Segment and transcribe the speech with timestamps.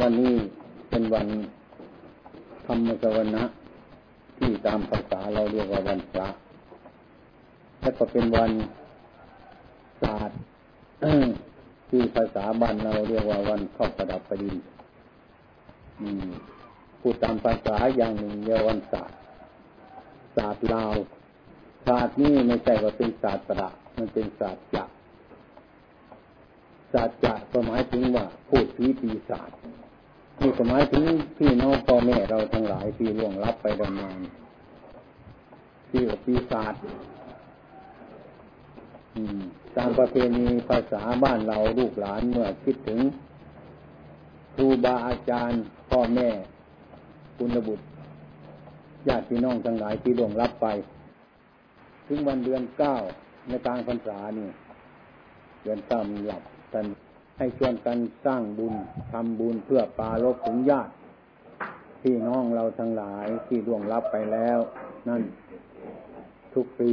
[0.00, 0.34] วันนี้
[0.88, 1.26] เป็นวัน
[2.66, 3.42] ธรรมสวนะ
[4.38, 6.28] ที่ตามภาษาเราเรียกว่าวันพระ
[7.80, 8.52] และก็เป็นวัน
[10.02, 10.38] ศาสตร์
[11.90, 14.56] ที่ภาษาบ้านเราเรียกว่าวันเข้าประดับประดิน
[17.00, 19.18] พูดตามภาษาอย่างหนึ่งเรียกวันศาสตร์
[20.36, 20.94] ศาสตร์ลาว
[21.86, 23.68] ศาสตร์นี้ไม่ใช่ว่าเป็นศาสตร์ประ
[23.98, 24.88] มันเป็นศาสตร์จัก
[26.92, 29.50] ศาสตร์จักก็หมายถึงว่าพูดผีปีศาจ
[30.40, 31.04] นี่ก็หมายถึง
[31.38, 34.18] พี่น้องพ่อแม่เราทั้งหลายที่ล่วงลับไปดำเนิน
[35.90, 36.74] ที่ว่าปีศาจ
[39.76, 43.00] ตามประเพณีภาษาบ้านเราลูกหลานเมื่อคิดถึง
[44.54, 46.28] ครูบาอาจารย์ พ่อแม่
[47.36, 47.84] คุณบุตร
[49.08, 50.66] ญาติพี่น้องทั้งหลายที่ล่วงลับไป
[52.06, 52.96] ถึงวันเดือนเก้า
[53.48, 54.48] ในกลางพรรษานี่
[55.62, 56.42] เดือนเก้ามีหลับ
[56.72, 56.86] ท่าน
[57.42, 58.74] ให้ชวนกันสร้างบุญ
[59.12, 60.92] ทำบุญเพื่อปาลบถึงญาติ
[62.02, 64.58] พี่น้องเราทั้งหลายที่ล่วงลับไปแล้ว
[65.08, 65.22] นั่น
[66.54, 66.90] ทุกปี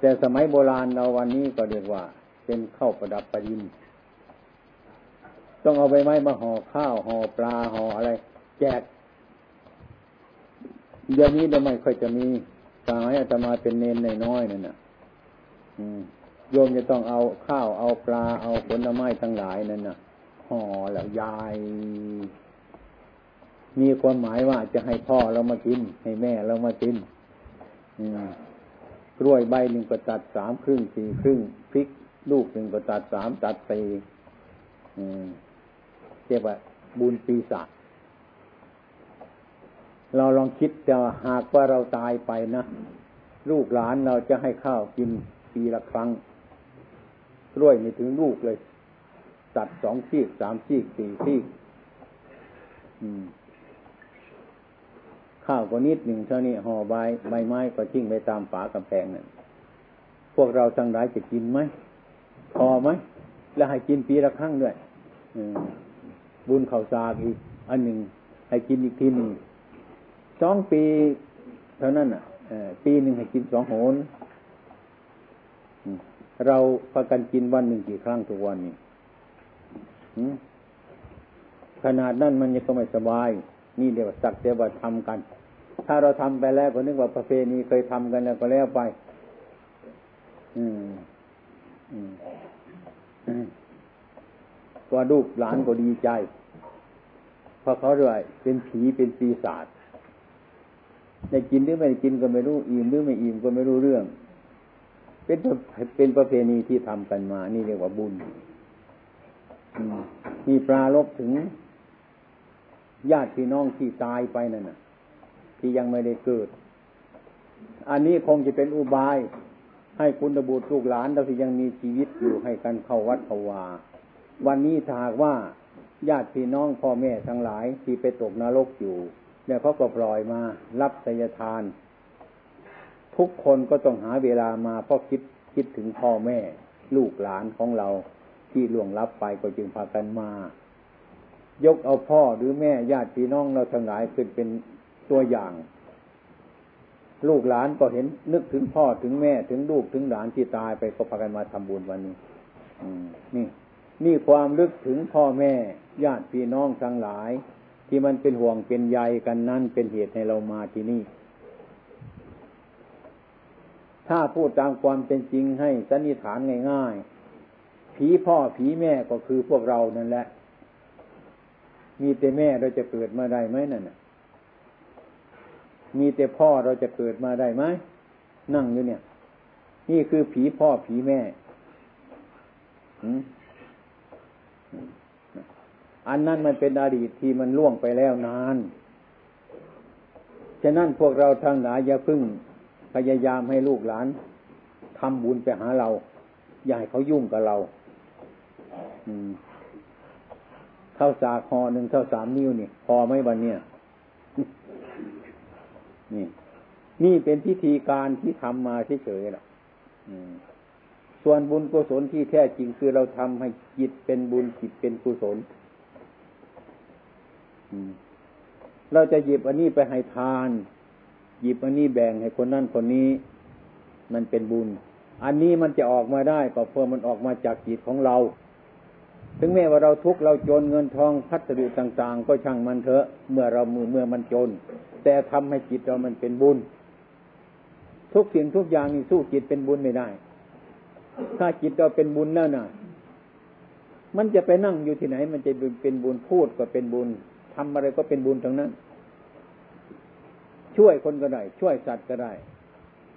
[0.00, 2.02] แต่สมัยโบราณเราวันนี้ก็เรียกว่า
[2.46, 3.60] เป็นข้าวประดับประดิน
[5.64, 8.10] ต้องเอาใบไม้มาห่อข้าวห่อปลาห่ออะไร
[8.60, 8.80] แจก
[11.14, 12.26] เดี๋ยวนี้เดี๋ยไม่ค่อยจะมี
[12.88, 14.76] สายอาตมาเป็นเนนในน้อยนั่นน่ะ
[16.52, 19.96] โยมจะต้องเอาข้าวเอาปลาเอาผลไม้ทั้งหลายนั่นน่ะ
[20.48, 21.54] ห่อแล้วยาย
[23.80, 26.96] มีความหมายว่าจะให้พ่อเรามากิน ให้แม่เรามากิน
[29.18, 31.38] กล้วยใบหนึ่งก็ตัดสามครึ่งสี่ครึ่ง
[31.70, 31.88] พริก
[32.30, 33.86] ลูกหนึ่งก็ตัดสามตัดสี่
[36.28, 36.56] เรียกว่า
[36.98, 37.68] บุญปีศาจ
[40.16, 42.64] เราลองคิดจะหากว่าเราตายไปนะ
[43.50, 45.10] ลูกหลานเราจะให้ข้าวกิน
[45.52, 46.08] ปีละครั้ง
[47.56, 48.56] กล้วยไม่ถึงลูกเลย
[49.56, 51.44] ตัดสองชีกสามชีกสี่ชีก
[55.46, 56.94] ข้าวก็นิดหนึ่งเท่านี้ห่อใบ
[57.28, 59.26] ใบไม้ก็ทิ้งไปตามฝากำแพงนั่น
[60.34, 61.58] พวกเราทั้งหลายจะกินไหม
[62.56, 62.88] พอไหม
[63.56, 64.74] แล้วให้กินปีละครั้งด้วย
[66.48, 67.36] บุญข่าวสาอีก
[67.70, 67.98] อันหนึ่ง
[68.48, 69.28] ให้กินอีกทีหนึ่ง
[70.42, 70.82] สองปี
[71.78, 72.22] เท่านั้นอะ
[72.84, 73.94] ปีหนึ่งให้กินสองโหน
[76.46, 76.58] เรา
[76.94, 78.74] ประกันกินวันหนึ่งกี่ครั้งทุกวันนี้
[81.84, 83.30] ขนาดนั้นมันยังก็ไม่สบาย
[83.80, 85.18] นี่เดี๋ยวสักเดี๋ยวทำกัน
[85.86, 88.80] ถ้าเราทำไปแล้วก็นึกว่าประเพณีเคยทำกันแล้วก็แล้วไป
[90.56, 90.80] อืม
[91.92, 92.10] อืม
[94.90, 96.08] ก็ลูกหลานก็ดีใจ
[97.60, 99.66] เพราะเขาด้วยเป็นผีเป็นปีศาจ
[101.30, 104.04] ได้กินหรือไม่ได้กินก็ไม่รู้ อิ่มหรือไม่อิ่มก็ไม่รู้เรื่อง
[105.26, 105.38] เป็น
[105.96, 108.12] เป็นประเพณีที่ทำกันมา นี่เรียกว่าบุญ
[110.48, 111.30] มีปลาลบถึง
[113.12, 114.78] ญาติพี่น้องที่ตายไปนั่นน่ะ
[115.58, 116.48] ที่ยังไม่ได้เกิด
[117.90, 119.16] อันนี้คงจะเป็นอุบาย
[119.98, 123.64] ให้คุณตบุตรลูกหลานเราที่ยังมีชีวิตอยู่ให้กันเข้าวัดเข้าวา
[124.46, 125.34] วันนี้ถ้าหากว่า
[126.08, 128.96] ญาติพี่น้องพ่อแม่ทั้งหลายที่ไปตกนรกอยู่
[129.46, 130.40] เนี่ยเขาก็ปล่อยมา
[130.80, 131.62] รับสยทาน
[133.18, 135.20] ทุกคนก็ต้องหาเวลามาเพราะคิด
[135.54, 136.38] คิดถึงพ่อแม่
[136.96, 137.88] ลูกหลานของเรา
[138.52, 140.30] ที่ล่วงลับไปก็จึงพากันมา
[141.64, 144.48] ยกเอาพ่อหรือแม่ญาติพี่น้องเราทั้งหลายขึ้นเป็น
[145.10, 145.52] ตัวอย่าง
[147.28, 152.14] ลูกหลานก็เห็นนึกถึงพ่อถึงแม่ถึงลูกถึงหลานที่ตายไปก็พากันมาทำบุญวันนี้
[153.36, 153.46] นี่
[154.04, 155.52] นี่ความลึกถึงพ่อแม่
[156.04, 157.30] ญาติพี่น้องทั้งหลาย
[157.88, 161.02] ที่มันเป็นห่วงเป็นใยกันนั่นเป็นเหตุให้เรามาที่นี่
[164.08, 166.38] ถ้าพูดตามความเป็นจริงให้สันนิษฐาน
[166.70, 166.94] ง่าย
[167.46, 170.26] ๆ ผีพ่อผีแม่ก็คือพวกเรานั่นแหละ
[172.02, 173.96] มีแต่แม่เราจะเกิดมาได้ไหมนั่นน่ะ
[175.98, 177.64] มีแต่พ่อเราจะเกิดมาได้ไหม
[178.54, 179.00] นั่งอยู่เนี่ย
[179.90, 181.20] นี่คือผีพ่อผีแม่
[186.08, 188.56] อันนั้นมันเป็นอดีตที่มันล่วงไปแล้วนาน
[190.62, 192.20] ฉะนั้นพวกเราทั้งหลายอย่าพึ่ง
[192.96, 194.06] พยายามให้ลูกหลาน
[194.98, 195.88] ทำบุญไปหาเรา
[196.66, 197.56] อย่าให้เขายุ่งกับเรา
[200.96, 203.58] เข้าสาคอหนึ่งเท่าสามนิ้วนี่พอไหมวันเนี้ย
[206.14, 206.24] นี่
[207.04, 209.42] นี่เป็นพิธีการที่ทำมาเฉยๆล่ะ
[211.22, 215.36] ส่วนบุญกุศลที่แท้จริงคือเราทำให้จิตเป็นบุญจิตเป็นกุศล
[218.92, 220.50] เราจะหยิบอันนี้ไปให้ทาน
[221.42, 223.08] หยิบอันนี้แบ่งให้คนนั้นคนนี้
[224.12, 224.68] มันเป็นบุญ
[225.24, 228.16] อันนี้มันจะออกมาได้ก็เพราะมันออกมาจากจิตของเรา
[229.38, 234.48] ถึงแม้ว่าเราทุกข์เราจนเงินทองพัสดุต่าง ๆ ก็ช่างมันเถอะ เมื่อเรามือเมื่อมันจน
[235.04, 236.56] แต่ทำให้จิตเรามันเป็นบุญ
[238.14, 240.08] ทุกสิ่งทุกอย่างนี่สู้จิตเป็นบุญไม่ได้
[241.38, 242.64] ถ้าจิตเราเป็นบุญแล้วนะ
[244.16, 247.08] มันจะไปนั่งอยู่ที่ไหน มันจะเป็นบุญพูดก็เป็นบุญ
[247.54, 248.70] ทำอะไรก็เป็นบุญทั้งนั้น
[250.76, 252.32] ช่วยคนก็ได้ ช่วยสัตว์ก็ได้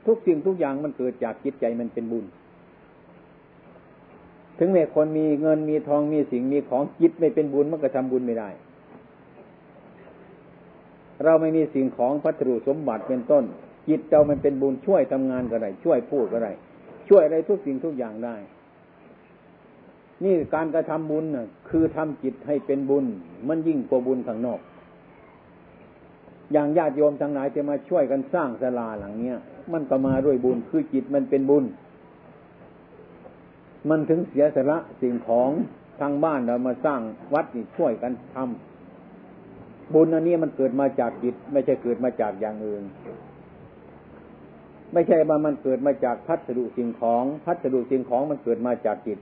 [0.06, 2.26] ทุกสิ่งทุกอย่างมันเกิดจากจิตใจมันเป็นบุญ
[4.58, 8.50] ถึงแม้คนมีเงินมีทองมีสิ่งมีของจิตไม่เป็นบุญมันก็ทำบุญไม่ได้
[11.24, 13.44] เราไม่มีสิ่งของพัสดุสมบัติเป็นต้น
[13.90, 16.52] จิตเรามันเป็นบุญช่วยทำงานก็ได้ ช่วยพูดก็ได้
[17.10, 18.36] ช่วยอะไรทุกสิ่งทุกอย่างได้
[20.24, 23.06] นี่การกระทำบุญน่ะคือทำจิตให้เป็นบุญ
[23.48, 24.60] มันยิ่งกว่าบุญข้างนอก
[26.52, 29.38] อย่างญาติโยมทั้งหลายจะมาช่วยกันสร้างศาลาหลังเนี้ย
[29.74, 31.66] มันก็มาด้วยบุญคือจิตมันเป็นบุญ
[33.90, 35.50] มันถึงเสียสละสิ่งของ
[36.00, 37.02] ทางบ้านเรามาสร้าง
[37.34, 42.84] วัดนี่ช่วยกันทำบุญอันนี้มันเกิดมาจากจิต ไม่ใช่เกิดมาจากอย่างอื่น
[44.94, 49.20] ไม่ใช่ว่ามันเกิดมาจากพัสดุสิ่งของ พัสดุสิ่งของมันเกิดมาจากจิต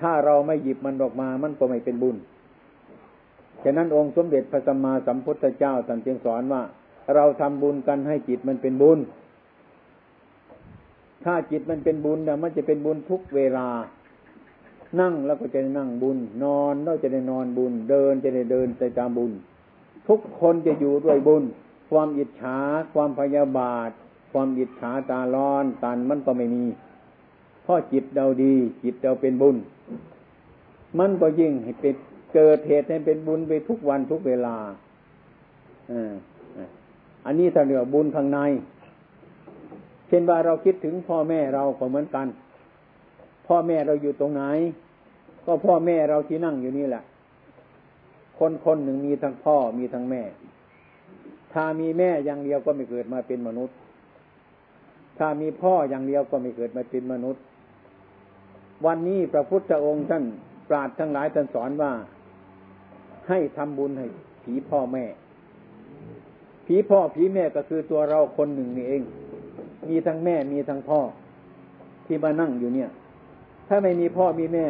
[0.00, 2.16] ถ้าเราไม่หยิบมันออกมา มันก็ไม่เป็นบุญ
[3.64, 6.62] ฉะนั้นองค์สมเด็จพระสัมมาสัมพุทธเจ้าท่านจึงสอนว่า
[7.14, 8.98] เราทำบุญกันให้จิตมันเป็นบุญ
[11.24, 13.68] ถ้าจิตมันเป็นบุญนะมันจะเป็นบุญทุกเวลา
[15.00, 19.32] นั่งแล้วก็จะได้นั่งบุญ นอนแล้วจะได้นอนบุญ เดินจะได้เดินไปตามบุญ
[20.08, 21.42] ทุกคนจะอยู่ด้วยบุญ
[21.90, 22.58] ความอิจฉา
[22.92, 23.90] ความพยาบาท
[24.32, 26.64] ความอิจฉาตาร้อนตันมันก็ไม่มี
[27.62, 29.56] เพราะจิตเราดี จิตเราเป็นบุญ
[30.98, 31.94] มันก็ยิ่งให้เป็น
[32.34, 34.56] เกิดเหตุให้เป็นบุญไปทุกวันทุกเวลา
[37.26, 38.38] อันนี้ถ้าเรียกบุญข้างใน
[40.08, 42.26] เช่นว่าเราคิดถึงพ่อแม่เราก็เหมือนกัน
[43.46, 44.42] พ่อแม่เราอยู่ตรงไหน
[45.44, 47.02] ก็พ่อแม่เราที่นั่งอยู่นี่แหละ
[48.38, 50.22] คนคนหนึ่งมีทั้งพ่อมีทั้งแม่
[51.52, 53.76] ถ้ามีแม่อย่างเดียวก็ไม่เกิดมาเป็นมนุษย์
[55.18, 57.42] ถ้ามีพ่ออย่างเดียวก็ไม่เกิดมาเป็นมนุษย์
[58.86, 60.24] วันนี้พระพุทธองค์ท่าน
[60.68, 61.92] ปราดทั้งหลายท่านสอนว่า
[63.28, 64.06] ให้ทำบุญให้
[64.44, 65.04] ผีพ่อแม่
[66.66, 69.02] ผีพ่อผีแม่ก็คือตัวเราคนหนึ่งนี่เอง
[69.88, 71.00] มีทั้งแม่มีทั้งพ่อ
[72.06, 72.90] ที่มานั่งอยู่เนี่ย
[73.68, 74.66] ถ้าไม่มีพ่อมีแม่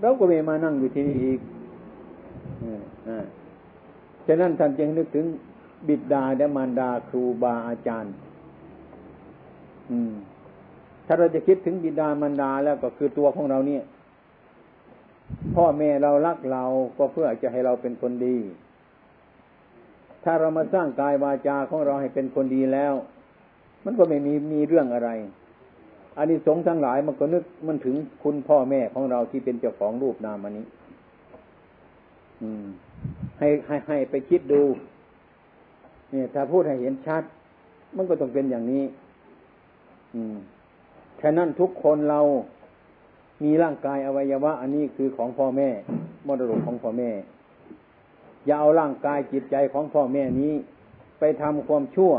[0.00, 1.40] เราก็ไม่มานั่งอยู่ที่นี่อีก
[3.08, 3.10] อ
[4.26, 5.26] ฉะนั้นท่านจึงนึกถึง
[5.88, 8.12] บิดาและมารดาครูบาอาจารย์
[9.90, 10.12] อืม
[11.06, 13.82] ถ้าเราจะคิดถึงบิดามารดาแล้วก็คือตัวของเราเนี่ย
[15.54, 16.64] พ่อแม่เรารักเรา
[16.98, 18.36] ก็เพื่อจะให้เราเป็นคนดี
[20.24, 22.94] ถ้าเรามาสร้างกายวาจาของเราให้เป็นคนดีแล้ว
[23.84, 25.10] มันก็ไม่มีมีเรื่องอะไร
[26.18, 30.66] อันนี้สงทั้งหลายมันก็นึกมันถึงคุณพ่อแม่ของเราที่เป็นเจ้าของรูปนามอันนี้
[32.42, 32.66] อืม
[33.38, 34.62] ให้ให้ให้ไปคิดดู
[36.10, 37.22] เนี่ย ถ้าพูดให้เห็นชัด
[37.96, 38.84] มันก็ต้องเป็นอย่างนี้
[40.14, 40.36] อืม
[41.20, 42.20] ฉะนั้นทุกคนเรา
[43.44, 45.68] มีร่างกายอวัยวะ อันนี้คือของพ่อแม่
[46.26, 47.10] มรดกของพ่อแม่
[48.46, 50.54] อย่าเอาร่างกายจิตใจของพ่อแม่นี้
[51.18, 52.12] ไปทำความชั่ว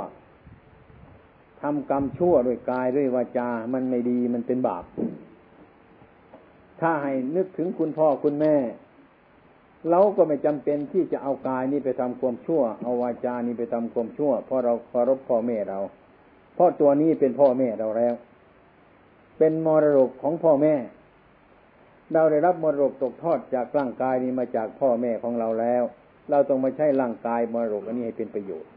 [1.62, 4.84] ทำกรรมชั่วด้วยกายด้วยวาจา มันไม่ดีมันเป็นบาป
[6.82, 8.56] ถ้าให้นึกถึงคุณพ่อคุณแม่
[9.90, 15.80] เราก็ไม่จำเป็นที่จะเอากายนี้ไปทำความชั่ว เอาวาจานี้ไปทำความชั่ว เพราะเราเคารพพ่อแม่เรา
[16.56, 18.14] เพราะตัวนี้เป็นพ่อแม่เราแล้ว
[19.38, 20.76] เป็นมรดกของพ่อแม่
[22.14, 25.84] เราได้รับมรดกตกทอดจากร่างกายนี้มาจากพ่อแม่ของเราแล้ว
[26.30, 28.70] เราต้องมาใช้ร่างกายมรดกอันนี้ให้เป็นประโยชน์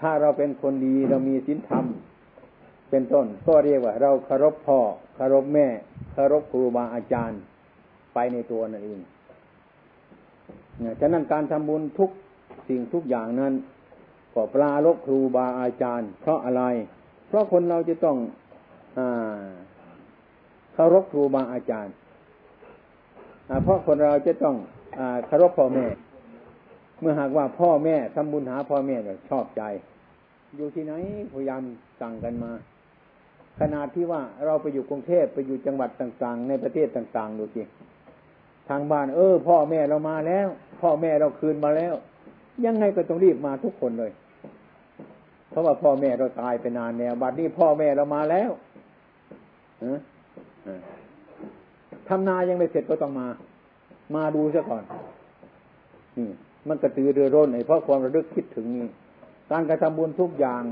[0.00, 1.86] ถ้าเราเป็นคนดีเรามีศีลธรรม
[2.90, 4.80] เป็นต้น ก็เรียกว่า เราเคารพพ่อ
[5.14, 5.66] เคารพแม่
[6.12, 7.40] เคารพครูบาอาจารย์
[8.14, 9.00] ไปในตัวนั่นเอง
[11.00, 12.10] ฉะนั้นการทำบุญทุก
[12.68, 13.52] สิ่งทุกอย่างนั้น
[14.34, 16.62] ก็ปลาลบครูบาอาจารย์ เพราะอะไร
[17.28, 18.16] เพราะคนเราจะต้อง
[18.98, 19.00] อ
[20.74, 21.92] เคารพครูบาอาจารย์
[23.62, 24.56] เพราะคนเราจะต้อง
[24.98, 25.86] อคารพพ่อแม่
[27.00, 29.62] เมื่อหากว่าพ่อแม่ทำบุญหาพ่อแม่ก็ชอบใจ
[30.56, 30.92] อยู่ที่ไหน
[31.32, 31.62] พยายาม
[32.00, 32.52] สั่งกันมา
[33.60, 37.62] ขนาดที่ว่าเราไปอยู่กรุงเทพไปอยู่จังหวัดต่างๆ ในประเทศต่าง ๆ ดูสิ
[38.68, 40.48] ทางบ้าน เออ พ่อแม่เรามาแล้ว
[40.82, 41.94] พ่อแม่เราคืนมาแล้ว
[42.66, 44.12] ยังไงก็ต้องรีบมาทุกคนเลย
[45.50, 48.50] เพราะว่าพ่อแม่เราตายไปนานแล้วบัดนี้พ่อแม่เรามาแล้ว
[52.08, 53.26] ทำนายังไม่เสร็จก็ต้องมา
[54.14, 54.84] มาดูซะก่อน
[56.18, 56.28] นี่
[56.68, 58.86] มันกระตือรือร้นเพราะความระลึกคิดถึงนี้
[59.50, 60.62] การกระทำบุญทุกอย่าง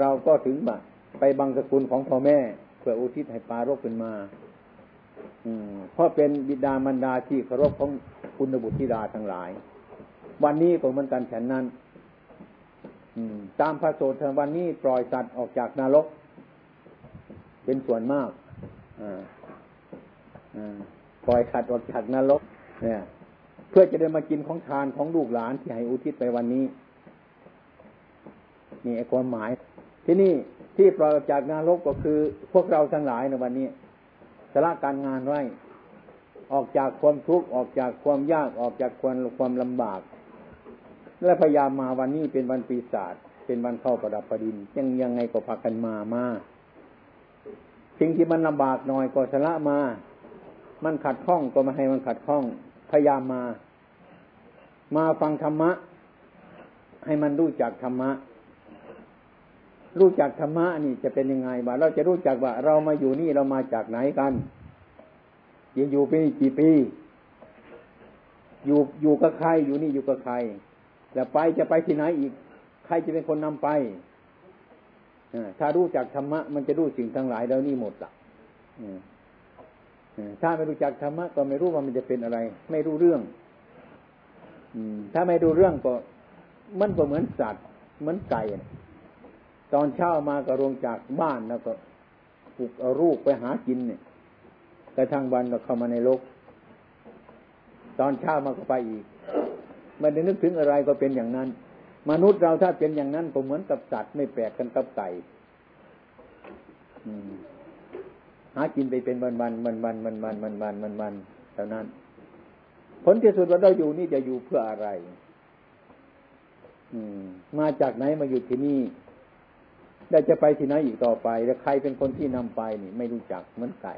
[0.00, 0.70] เราก็ถึงบ
[1.18, 2.38] ไปบังสกุลของพ่อแม่
[2.78, 4.12] เพื่ออุทิศให้ปารกเป็นมา
[5.46, 7.90] อืมเพราะเป็นบิดามารดาที่เคารพของ
[8.36, 9.50] คุณบุตรธิดาทั้งหลาย
[10.44, 11.64] วันนี้ก็เหมือนกันฉันนั้น
[13.16, 16.06] อืม ตามพระโสดวันนี้ปล่อยสัตว์ออกจากนรก
[17.64, 18.30] เป็นส่วนมาก
[19.00, 19.20] อ่า
[21.24, 22.42] ปล่อยสัตว์ออกจากนรก
[22.82, 23.00] เนี่ย
[23.70, 26.64] เพื่อจะได้มากินของทานของลูกหลานที่ให้อุทิศไปวันนี้
[28.84, 29.50] นี่ความหมาย
[30.06, 30.34] ที่นี่
[30.76, 32.18] ที่ปล่อยออกจากนรกก็คือ
[32.52, 33.66] พวกเราทั้งหลายในวันนี้
[34.52, 35.40] สละการงานไว้
[36.52, 40.00] ออกจากความทุกข์ออกจากความยากออกจากความความลำบาก
[41.24, 43.14] และพยายามมาวันนี้เป็นวันปีศาจ
[43.46, 46.24] เป็นวันเข้าประดับประดิน ยังยังไงก็พากันมามา
[47.98, 49.78] สิ่งที่มันลำบากหน่อยก็ชละมา
[50.84, 52.44] มันขัดข้องก็มาให้มันขัดข้อง
[52.90, 53.42] พยายามมา
[54.96, 55.70] มาฟังธรรมะ
[57.06, 58.10] ให้มันรู้จักธรรมะ
[59.98, 64.32] รู้จักธรรมะนี่จะเป็นยังไงบ้าเราจะรู้จักว่า เรามาอยู่นี่เรามาจากไหนกัน
[65.78, 66.70] ยังอยู่ไปกี่ปี
[68.66, 70.34] อยู่อยู่กับใครอยู่นี่อยู่กับใคร
[71.14, 72.32] แล้วไปจะไปที่ไหนอีก
[72.86, 73.68] ใครจะเป็นคนนำไป
[75.58, 78.10] ถ้ารู้จักธรรมะ มันจะรู้สิ่งทั้งหลายแล้วนี่หมดละ
[80.42, 82.38] ถ้าไม่รู้จักธรรมะก็ไม่รู้ว่ามันจะเป็นอะไร
[82.70, 83.20] ไม่รู้เรื่อง
[85.12, 85.94] ถ้าไม่รู้เรื่องก็
[86.80, 87.64] มันก็เหมือนสัตว์
[88.00, 88.42] เหมือนไก่
[89.74, 91.72] ตอนเช้ามาก็ลงจากบ้านแล้วก็
[92.56, 94.00] ปลุกเอาลูกไปหากินเนี่ย
[94.96, 96.20] กระทั่งวันก็เข้ามาในโลก
[98.00, 99.04] ตอนเช้ามาก็ไปอีก
[100.00, 101.48] ไม่ได้นึกถึงอะไรก็เป็นอย่างนั้น
[102.10, 105.08] มนุษย์เราถ้าเป็นอย่างนั้นก็เหมือนกับสัตว์ไม่แปลกกันกับไก่
[108.56, 111.14] หากินไปเป็นวันวันวันวันวันวันวันวันวันวัน
[111.54, 111.86] เท่านั้น
[113.04, 114.88] ผลที่สุดว่าเราอยู่นี่จะอยู่เพื่ออะไร
[116.92, 117.24] อืม
[117.58, 118.80] มาจากไหนมาอยู่ที่นี่
[120.10, 123.94] ได้จะไปที่ไหนอีกต่อไป แล้วใครเป็นคนที่นำไปนี่ ไม่รู้จักเหมือนไก่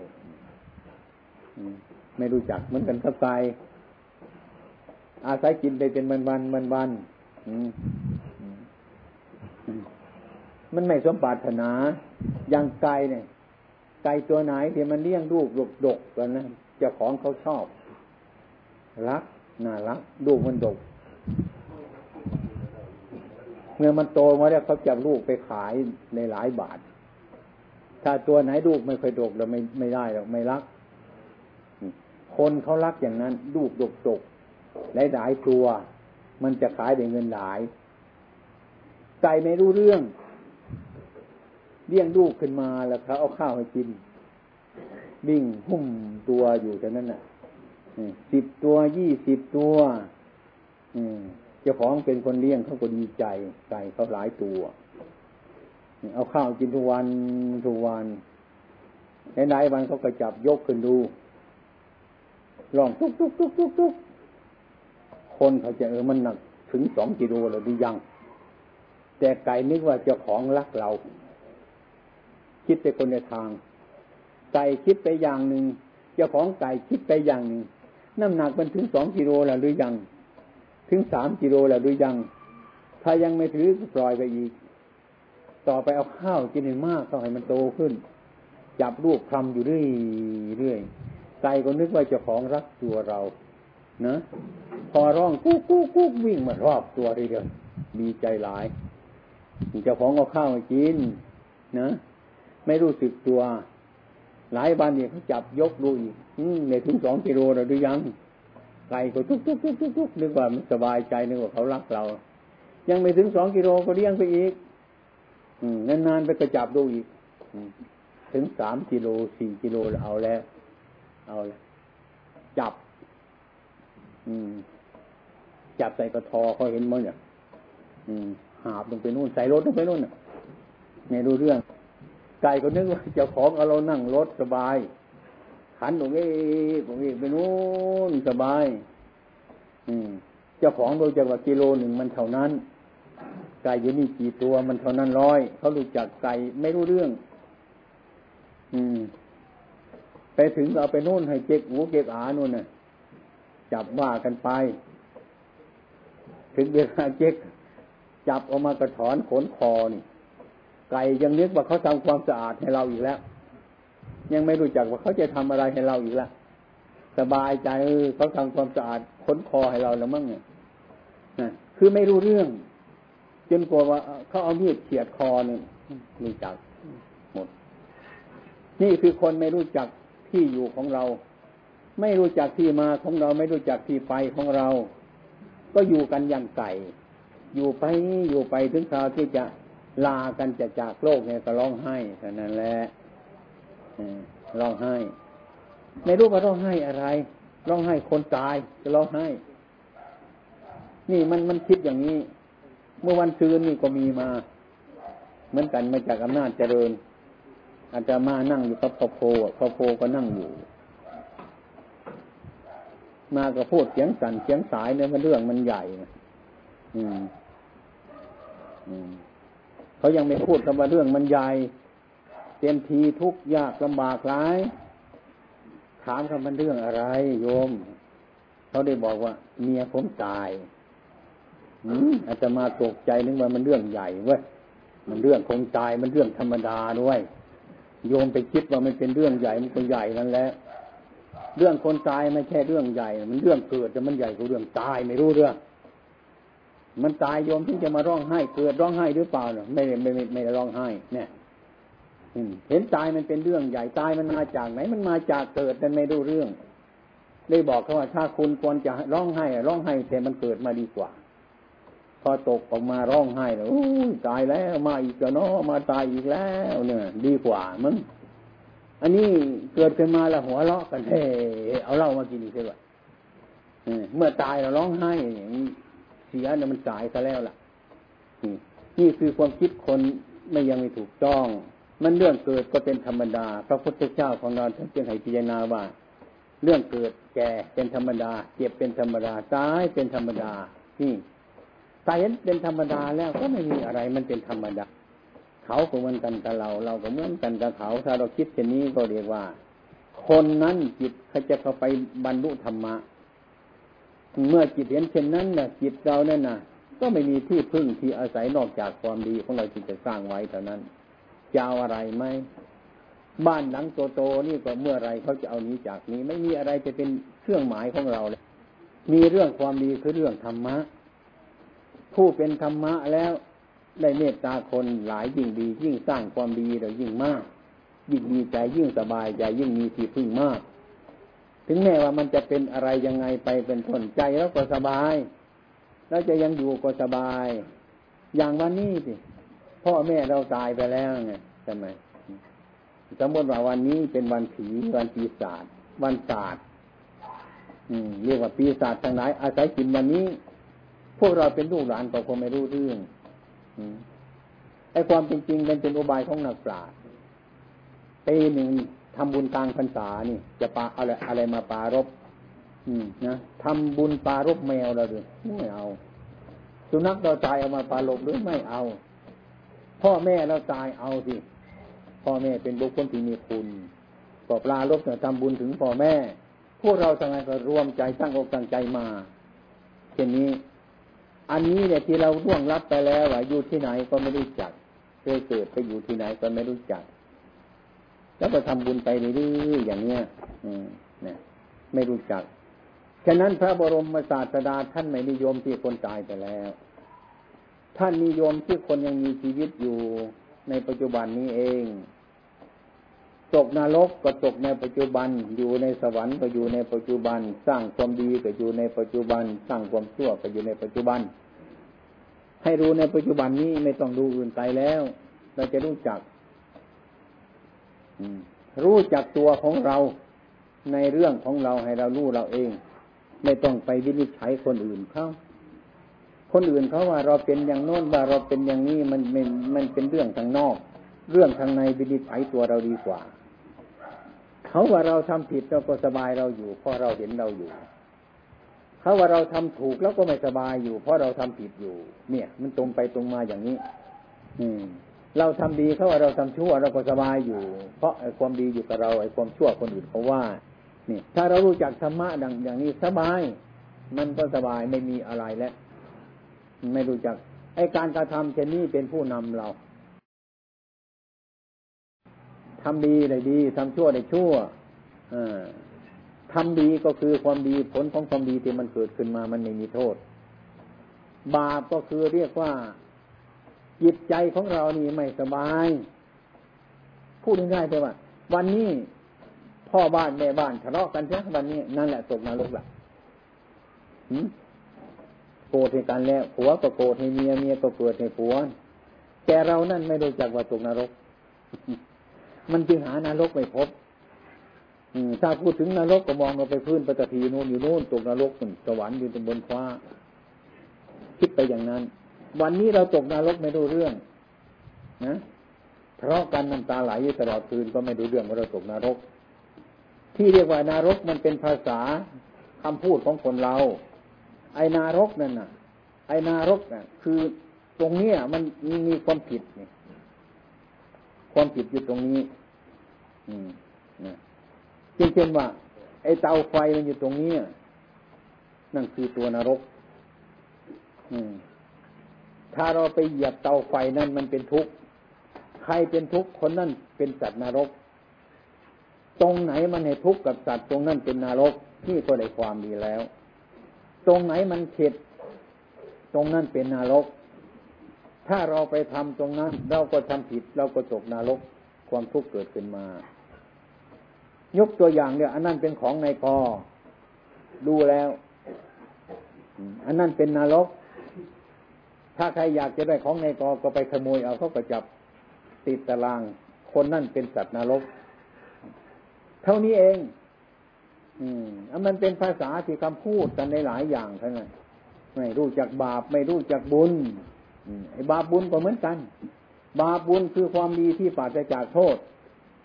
[2.19, 3.37] ไม่รู้จักเหมือนกันกับไก่
[5.27, 6.91] อาศัยกินไปเป็นวันวันวันวัน
[10.75, 11.71] มันไม่สมปรารถนา
[12.51, 13.25] อย่างไก่เนี่ย
[14.03, 16.47] ไก่ตัวไหนที่มันเลี้ยงลูกดกดกกันนะ
[16.79, 17.65] เจ้าของเขาชอบ
[19.09, 19.23] รัก
[19.65, 20.77] น่ารักลูกมันดก
[23.77, 25.73] เมื่อมันโตมาแล้วเขาจับลูกไปขาย
[26.15, 26.79] ในหลายบาท
[28.05, 30.63] ถ้าตัวไหนลูกไม่เคยดกเราไม่ไม่ได้หรอกไม่รัก
[32.37, 34.21] คนเขารักอย่างนั้น ลูกดกดก
[34.95, 35.65] หลายหลายตัว
[36.43, 37.61] มันจะขายได้เงินหลาย
[39.23, 40.01] ไก่ไม่รู้เรื่อง
[41.93, 43.89] เลี้ยงลูกขึ้นมาแล้วเขาเอาข้าวให้กิน
[45.29, 45.87] วิ่งหุ่ม
[46.29, 47.21] ตัวอยู่แต่นั้นน่ะ
[48.33, 49.77] สิบตัวยี่สิบตัว
[51.63, 53.25] เจ้าของเป็นคนเลี้ยงเขาก็ดีใจ
[53.71, 54.59] ไก่เขาหลายตัว
[56.15, 57.07] เอาข้าวกินทุกวัน
[57.67, 58.05] ทุกวัน
[59.35, 60.97] ในไหนวันเขาก็จับยกขึ้นดู
[62.77, 63.93] ลองทุกทุกทุกทุกทุก
[65.39, 66.37] คนเขาจะเออมันหนัก
[66.73, 67.97] ถึงสองกิโลหรือยัง
[69.19, 70.91] แต่ไก่นึกว่าเจ้าของรักเรา
[72.67, 73.49] คิดไปคนในทาง
[74.55, 75.65] ไก่คิดไปอย่างหนึ่ง
[76.15, 77.63] เจ้าของไก่คิดไปอย่างหนึ่ง
[78.21, 79.95] น้ำหนักมันถึงสองกิโลแล้วหรือยัง
[80.91, 82.17] ถึงสามกิโลแล้วหรือยัง
[83.03, 84.53] ถ้ายังไม่ถือปล่อยไปอีก
[85.69, 87.93] ต่อไปเอาข้าวกินให้มากเข้าให้มันโตขึ้น
[88.81, 89.87] จับลูกคำอยู่เรื่อย
[90.59, 90.81] เรื่อย
[91.43, 93.21] ไก่ก็นึกว่าเจ้าของรักตัวเรา
[94.07, 94.17] นะ
[94.93, 97.45] พอร้องกุ๊กกุ๊กกุ๊กวิ่งมารอบตัวทีเดียว
[98.01, 98.65] ดีใจหลาย
[99.85, 100.97] เจ้าของเอาข้าวมากิน
[101.81, 101.89] นะ
[102.83, 103.41] รู้สึกตัว
[104.55, 106.15] หลายวันเนี่ยเขาจับยกดูอีก
[106.69, 107.99] ในถึงสองกิโลแล้วหรือยัง
[108.91, 112.03] ไก่ก็ทุกทุกทุกทุกทุกนึกว่ามันสบายใจนึกว่าเขารักเรา
[112.91, 114.53] ยังไม่ถึงสองกิโลก็เลี้ยงไปอีก
[115.89, 117.07] นานๆไปก็จับดูอีก
[118.33, 120.41] ถึงสามกิโลสี่กิโลเอาแล้ว
[121.29, 121.61] เอาแล้ว
[122.59, 122.73] จับ
[125.81, 127.17] จับใส่กระทอเขาเห็นมั้งเนี่ย
[128.65, 130.01] หาบลงไปนู่นใส่รถลงไปนู่น
[131.11, 131.59] ไม่รู้เรื่อง
[132.43, 134.77] ไก่ก็นึกว่าเจ้าของเอาเรานั่งรถสบาย
[135.79, 136.29] ขันตรงนี้
[136.87, 137.51] ตรงนี้ไปนู่
[138.11, 138.65] นสบาย
[139.89, 140.09] อืม
[140.59, 142.51] เจ้าของโดยจักว่ากิโลหนึ่งมันเท่านั้น
[143.63, 147.11] ไก่อยู่นี่กี่ตัวมันเท่านั้นร้อยเขารู้จักไก่ไม่รู้เรื่อง
[148.75, 148.99] อืม
[150.35, 152.67] ไปถึงเอาไปนู่นให้เจ๊กหูเจ๊กอานู่นน่ะ
[153.73, 154.49] จับว่ากันไป
[156.55, 157.35] ถึงเวลาเจ๊ก
[158.29, 160.03] จับออกมากระถอนขนคอนี่
[160.93, 163.19] ไก่ยังนึกว่าเขาทำความสะอาดให้เราอีกแล้ว
[164.33, 166.31] ยังไม่รู้จักว่าเขาจะทำอะไรให้เราอีกแล้ว
[167.19, 170.43] สบายใจเออเขาทำความสะอาดขนคอให้เราแล้วมั้งเนี่ย
[171.77, 172.49] คือไม่รู้เรื่อง
[173.51, 175.61] จนกลัวว่าเขาเอามีดเฉียดคอเนี่ย
[176.23, 176.55] รู้จัก
[177.35, 177.49] หมด
[178.83, 179.87] นี่คือคนไม่รู้จัก
[180.31, 181.05] ที่อยู่ของเรา
[182.01, 184.69] ไม่รู้จักที่มาของเรา ไม่รู้จักที่ไปของเรา
[185.75, 186.71] ก็อยู่กันอย่างไก่
[187.55, 187.85] อยู่ไป
[188.29, 189.45] อยู่ไปถึงคราวที่จะ
[190.07, 192.77] ลากันจะจากโลกเนี่ยก็ร้องไห้เท่านั้นแหละ
[194.61, 194.95] ร้องไห้
[196.05, 197.05] ไม่รู้ว่าร้องไห้อะไร
[197.69, 199.27] ร้องไห้คนตายจะร้องไห้
[201.11, 202.19] นี่มันมันคิดอย่างนี้
[203.03, 204.29] เมื่อวันซืนนี่ก็มีมา
[205.51, 206.91] เหมือนกันมาจากอำนาจเจริญ
[207.93, 209.21] อาจจะมานั่งอยู่กับพ่อโพ
[209.59, 210.51] พ่อโพก็นั่งอยู่
[213.37, 215.83] มาก็พูดเสียงสั่นเสียงสายเนี่ยมันเรื่องมันใหญ่
[216.97, 217.21] อืม
[218.89, 219.11] อืม
[220.03, 221.49] เขายังไม่พูดคำว่าเรื่องมันใหญ่
[222.61, 224.59] เต็มทีทุกยากลำบากร้าย
[226.05, 227.03] ถามคำมันเรื่องอะไร
[227.43, 227.71] โยม
[228.69, 229.33] เขาได้บอกว่า
[229.63, 230.49] เมียผมตาย
[232.27, 234.41] อาจจะมาตกใจนึกว่ามันเรื่องใหญ่เว้ย
[235.09, 237.19] มันเรื่องคงตายมันเรื่องธรรมดาด้วย
[238.09, 240.49] โยมไปคิดว่ามันเป็นเรื่องใหญ่มันก็ใหญ่นั่นแหละ
[241.59, 245.55] เรื่องคนตายไม่ใช่เรื่องใหญ่ มันเรื่องเกิดแต่มันใหญ่กว่าเรื่องตายไม่รู้เรื่อง
[247.03, 251.29] มันตายโยมที่จะมาร้องไห้เกิดร้องไห้หรือเปล่าเนี่ยไม่ไม่ไม่ไม่ร้องไห้เนี่ย
[252.69, 256.49] เห็นตายมันเป็นเรื่องใหญ่ตายมันมาจากไหน มันมาจากเกิดมันไม่รู้เรื่อง
[257.51, 261.11] ได้บอกเขาว่าถ้าคุณควรจะร้องไห้ร้องไห้แต่มันเกิดมาดีกว่า
[262.23, 263.67] พอตกออกมาร้องไห้แล้ว
[264.29, 267.97] ตายแล้วมาอีกแล้วเนาะมาตายอีกแล้วเนี่ย ดีกว่ามั้ง
[269.03, 269.29] อันนี้
[269.75, 271.23] เกิดขึ้นมาแล้วหัวเราะกันเฮ้
[271.85, 272.79] เอาเหล้ามากินอีกเลย
[274.17, 275.13] เมื่อตายเราร้องไห้
[276.33, 277.55] เสียเนี่ยมันจ่ายซะแล้วล่ะ
[278.99, 280.01] นี่คือความคิดคน
[280.53, 281.47] ไม่ยังไม่ถูกต้อง
[282.03, 285.83] มันเรื่องเกิดก็เป็นธรรมดา พระพุทธเจ้าของเราท่านจึงให้พิจารณาว่า
[286.63, 290.53] เรื่องเกิดแก่เป็นธรรมดา เจ็บเป็นธรรมดาตายเป็นธรรมดา
[291.01, 291.15] นี่
[292.09, 294.87] ตายเป็นธรรมดาแล้วก็ไม่มีอะไรมันเป็นธรรมดา
[295.67, 299.45] เขาก็เหมือนกันกับเรา เราก็เหมือนกันกับเขา ถ้าเราคิดเช่นนี้ก็เรียกว่า
[300.27, 301.85] คนนั้นจิตเขาจะเข้าไป
[302.25, 302.95] บรรลุธรรมะ
[304.49, 306.57] เมื่อจิตเห็นเช่นนั้นนะจิตเราเนี่ยนะ
[307.01, 310.81] ก็ไม่มีที่พึ่งที่อาศัยนอกจากความดีของเราที่จะสร้างไว้เท่านั้น
[311.55, 312.25] จะเอาอะไรไหม
[313.47, 317.09] บ้านหลังโตๆนี่ก็เมื่อไรเขาจะเอานี้จากนี้ ไม่มีอะไรจะเป็น
[317.43, 318.43] เครื่องหมายของเราเลย
[319.13, 320.77] มีเรื่องความดีคือเรื่องธรรมะ
[322.15, 323.33] ผู้เป็นธรรมะแล้ว
[324.01, 327.43] ได้เมตตาคนหลายยิ่งดี ยิ่งสร้างความดีเรายิ่งมาก
[328.11, 330.61] ยิ่งดีใจยิ่งสบายใจยิ่งมีที่พึ่งมาก
[331.67, 335.15] ถึงแม้ว่ามันจะเป็นอะไรยังไงไปเป็นทนใจแล้วก็สบาย
[336.09, 337.47] แล้วจะยังอยู่ก็สบาย
[338.37, 339.15] อย่างวันนี้สิ
[339.85, 341.33] พ่อแม่เราตายไปแล้วไง
[341.65, 341.87] ใช่ไหม
[343.21, 345.65] สมมติว่าวันนี้เป็นวันผีวันปีศาจ
[346.03, 346.65] วันศาสตร์
[348.25, 350.27] เรียกว่าปีศาจทางไหนอาศัยกินวันนี้
[351.19, 352.99] พวกเราเป็นลูกหลานก็คงไม่รู้เรื่อง
[354.93, 356.97] ไอ้ความจริงๆมันเป็นอุบายของนักปราชญ์
[358.27, 358.69] ปีหนึ่ง
[359.17, 362.07] ทำบุญกลางพรรษานี่ จะปาอะไรอะไรมาปารบ
[362.87, 365.25] อืมนะทำบุญปารบแมวเราด้วย
[365.59, 365.85] ไม่เอา
[366.91, 368.83] สุนัขเราตายเอามาปารบหรือไม่เอา
[370.03, 371.35] พ่อแม่เราตายเอาสิ
[372.25, 373.67] พ่อแม่เป็นบุคคลที่มีคุณ
[374.49, 376.15] ก็ปลารบเนี่ยทำบุญถึงพ่อแม่
[376.83, 379.07] พวกเราทั้งนั้นก็รวมใจตั้งอกตั้งใจมา
[380.15, 380.51] เช่นนี้
[381.51, 384.71] อันนี้เนี่ยที่เราล่วงรับไปแล้วว่าอยู่ที่ไหนก็ไม่รู้จัก
[385.23, 387.03] เคยเกิดไปอยู่ที่ไหนก็ไม่รู้จัก
[388.43, 389.31] แล้วก็ทำบุญไปเรื่
[389.75, 390.21] อยๆอย่างเนี้ย
[390.65, 390.85] อืม
[391.23, 391.37] เนี่ย
[391.95, 392.43] ไม่รู้จัก
[393.27, 396.69] ฉะนั้นพระบรมศาสดาท่านไม่นิยมที่คนตายไปแล้ว
[397.99, 399.99] ท่านนิยมที่คนยังมีชีวิตอยู่
[400.69, 401.85] ในปัจจุบันนี้เอง
[403.55, 411.21] ตกนรกก็ตกในปัจจุบัน อยู่ในสวรรค์ก็อยู่ในปัจจุบัน สร้างความดีก็อยู่ในปัจจุบัน สร้างความชั่วก็อยู่ในปัจจุบัน
[412.65, 415.01] ให้รู้ในปัจจุบันนี้ไม่ต้องดูอื่นไปแล้ว
[415.55, 416.19] เราจะรู้จัก
[418.85, 419.97] รู้จักตัวของเรา
[420.93, 422.71] ในเรื่องของเราให้เรารู้เราเอง
[423.45, 425.27] ไม่ต้องไปวินิจฉัยคนอื่นเขา
[426.53, 430.77] คนอื่นเขาว่าเราเป็นอย่างโน้นว่าเราเป็นอย่างนี้มันมันมันเป็นเรื่องทางนอก
[431.31, 433.21] เรื่องทางในวินิจฉัยตัวเราดีกว่า
[434.69, 437.71] เขาว่าเราทำผิดเราก็สบายเราอยู่เพราะเราเห็นเราอยู่
[439.01, 441.97] เขาว่าเราทำถูกแล้วก็ไม่สบายอยู่ เพราะเราทำผิดอยู่
[442.31, 443.77] เนี่ย มันตรงไปตรงมาอย่างนี้
[444.61, 444.83] อืม
[445.39, 447.61] เราทำดีเขาว่าเราทำชั่วเราก็สบายอยู่
[447.99, 450.43] เพราะไอ้ความดีอยู่กับเราไอ้ความชั่วคนอื่นเขาว่า
[451.11, 453.41] นี่ ถ้าเรารู้จักธรรมะดังอย่างนี้สบาย
[454.17, 455.73] มันก็สบายไม่มีอะไรแล้ว
[456.95, 457.37] ไม่รู้จัก
[457.77, 459.69] ไอ้การกระทำเช่นนี้เป็นผู้นำเรา
[462.83, 464.53] ทำดีได้ดีทำชั่วได้ชั่ว
[465.35, 465.37] อ
[466.53, 470.15] ทำดีก็คือความดีผลของความดีที่มันเกิดขึ้นมามันไม่มีโทษ
[471.57, 472.73] บาปก็คือเรียกว่า
[474.03, 475.89] จิตใจของเรานี่ไม่สบาย
[477.43, 478.13] พูดง่ายๆไปว่า
[478.55, 478.89] วันนี้
[479.91, 482.85] พ่อบ้านแม่บ้านทะเลาะกันใช่วันนี้นั่นแหละตกนรกละ
[485.71, 488.55] โกรธกันแล้วผัวก็โกรธให้เมียเมียก็โกรธให้ผัว
[489.47, 491.11] แต่เรานั่นไม่รู้จักว่าตกนรก
[492.73, 493.89] มันจึงหานรกไม่พบ
[495.41, 498.53] ถ้าพูดถึงนรกก็มองเราไปพื้นปฐพีนู่นอยู่นู่นตกนรก
[498.87, 499.83] สวรรค์อยู่บนฟ้า
[501.39, 502.03] คิดไปอย่างนั้น
[502.61, 504.13] วันนี้เราตกนรกไม่รู้เรื่อง
[505.27, 505.35] นะ
[506.19, 509.17] เพราะการน้ำตาไหลตลอดคืนก็ไม่รู้เรื่องว่าเราตกนรก
[510.37, 512.01] ที่เรียกว่านรกมันเป็นภาษา
[512.83, 513.77] คำพูดของคนเรา
[514.75, 515.69] ไอ้นารกนั่นน่ะ
[516.29, 517.39] ไอ้นารกน่ะ คือ
[518.01, 518.63] ตรงเนี้ยมัน
[519.09, 519.89] มีความผิดนี่
[521.53, 522.41] ความผิดอยู่ตรงนี้
[523.49, 523.69] อืม
[524.27, 524.35] นะ
[525.35, 525.67] เช่นว่า
[526.25, 527.53] ไอ้เตาไฟมันอยู่ตรงนี้
[528.95, 529.81] นั่นคือตัวนรก
[531.33, 531.53] อืม
[532.75, 534.91] ถ้าเราไปเหยียบเตาไฟนั่นมันเป็นทุกข์
[535.85, 537.89] ใครเป็นทุกข์คนนั้นเป็นสัตว์นรก
[539.43, 541.73] ตรงไหนมันให้ทุกข์กับสัตว์ตรงนั้นเป็นนรก
[542.09, 543.21] นี่ก็ได้ความดีแล้ว
[544.27, 545.15] ตรงไหนมันเข็ด
[546.35, 547.25] ตรงนั้นเป็นนรก
[548.49, 551.61] ถ้าเราไปทำตรงนั้น เราก็ทำผิด เราก็ตกนรก
[552.11, 553.05] ความทุกข์เกิดขึ้นมา
[554.79, 556.57] ยกตัวอย่างเนี่ยอันนั้นเป็นของในกอ
[557.87, 558.29] ดูแล้ว
[560.07, 560.87] อันนั้นเป็นนรก
[562.37, 565.03] ถ้าใครอยากจะได้ของในกอก็ไปขโมยเอาเขาก็จับ
[565.87, 566.41] ติดตาราง
[566.93, 568.03] คนนั่นเป็นสัตว์นรก
[569.65, 570.19] เท่านี้เอง
[571.41, 574.69] อืมอันมันเป็นภาษาที่คำพูดกันในหลายอย่างเท่านั้น
[575.37, 577.13] ไม่รู้จักบาปไม่รู้จักบุญ
[578.13, 579.19] ไอ้บาปบุญก็เหมือนกัน
[580.01, 582.17] บาปบุญคือความดีที่ปราศจากโทษ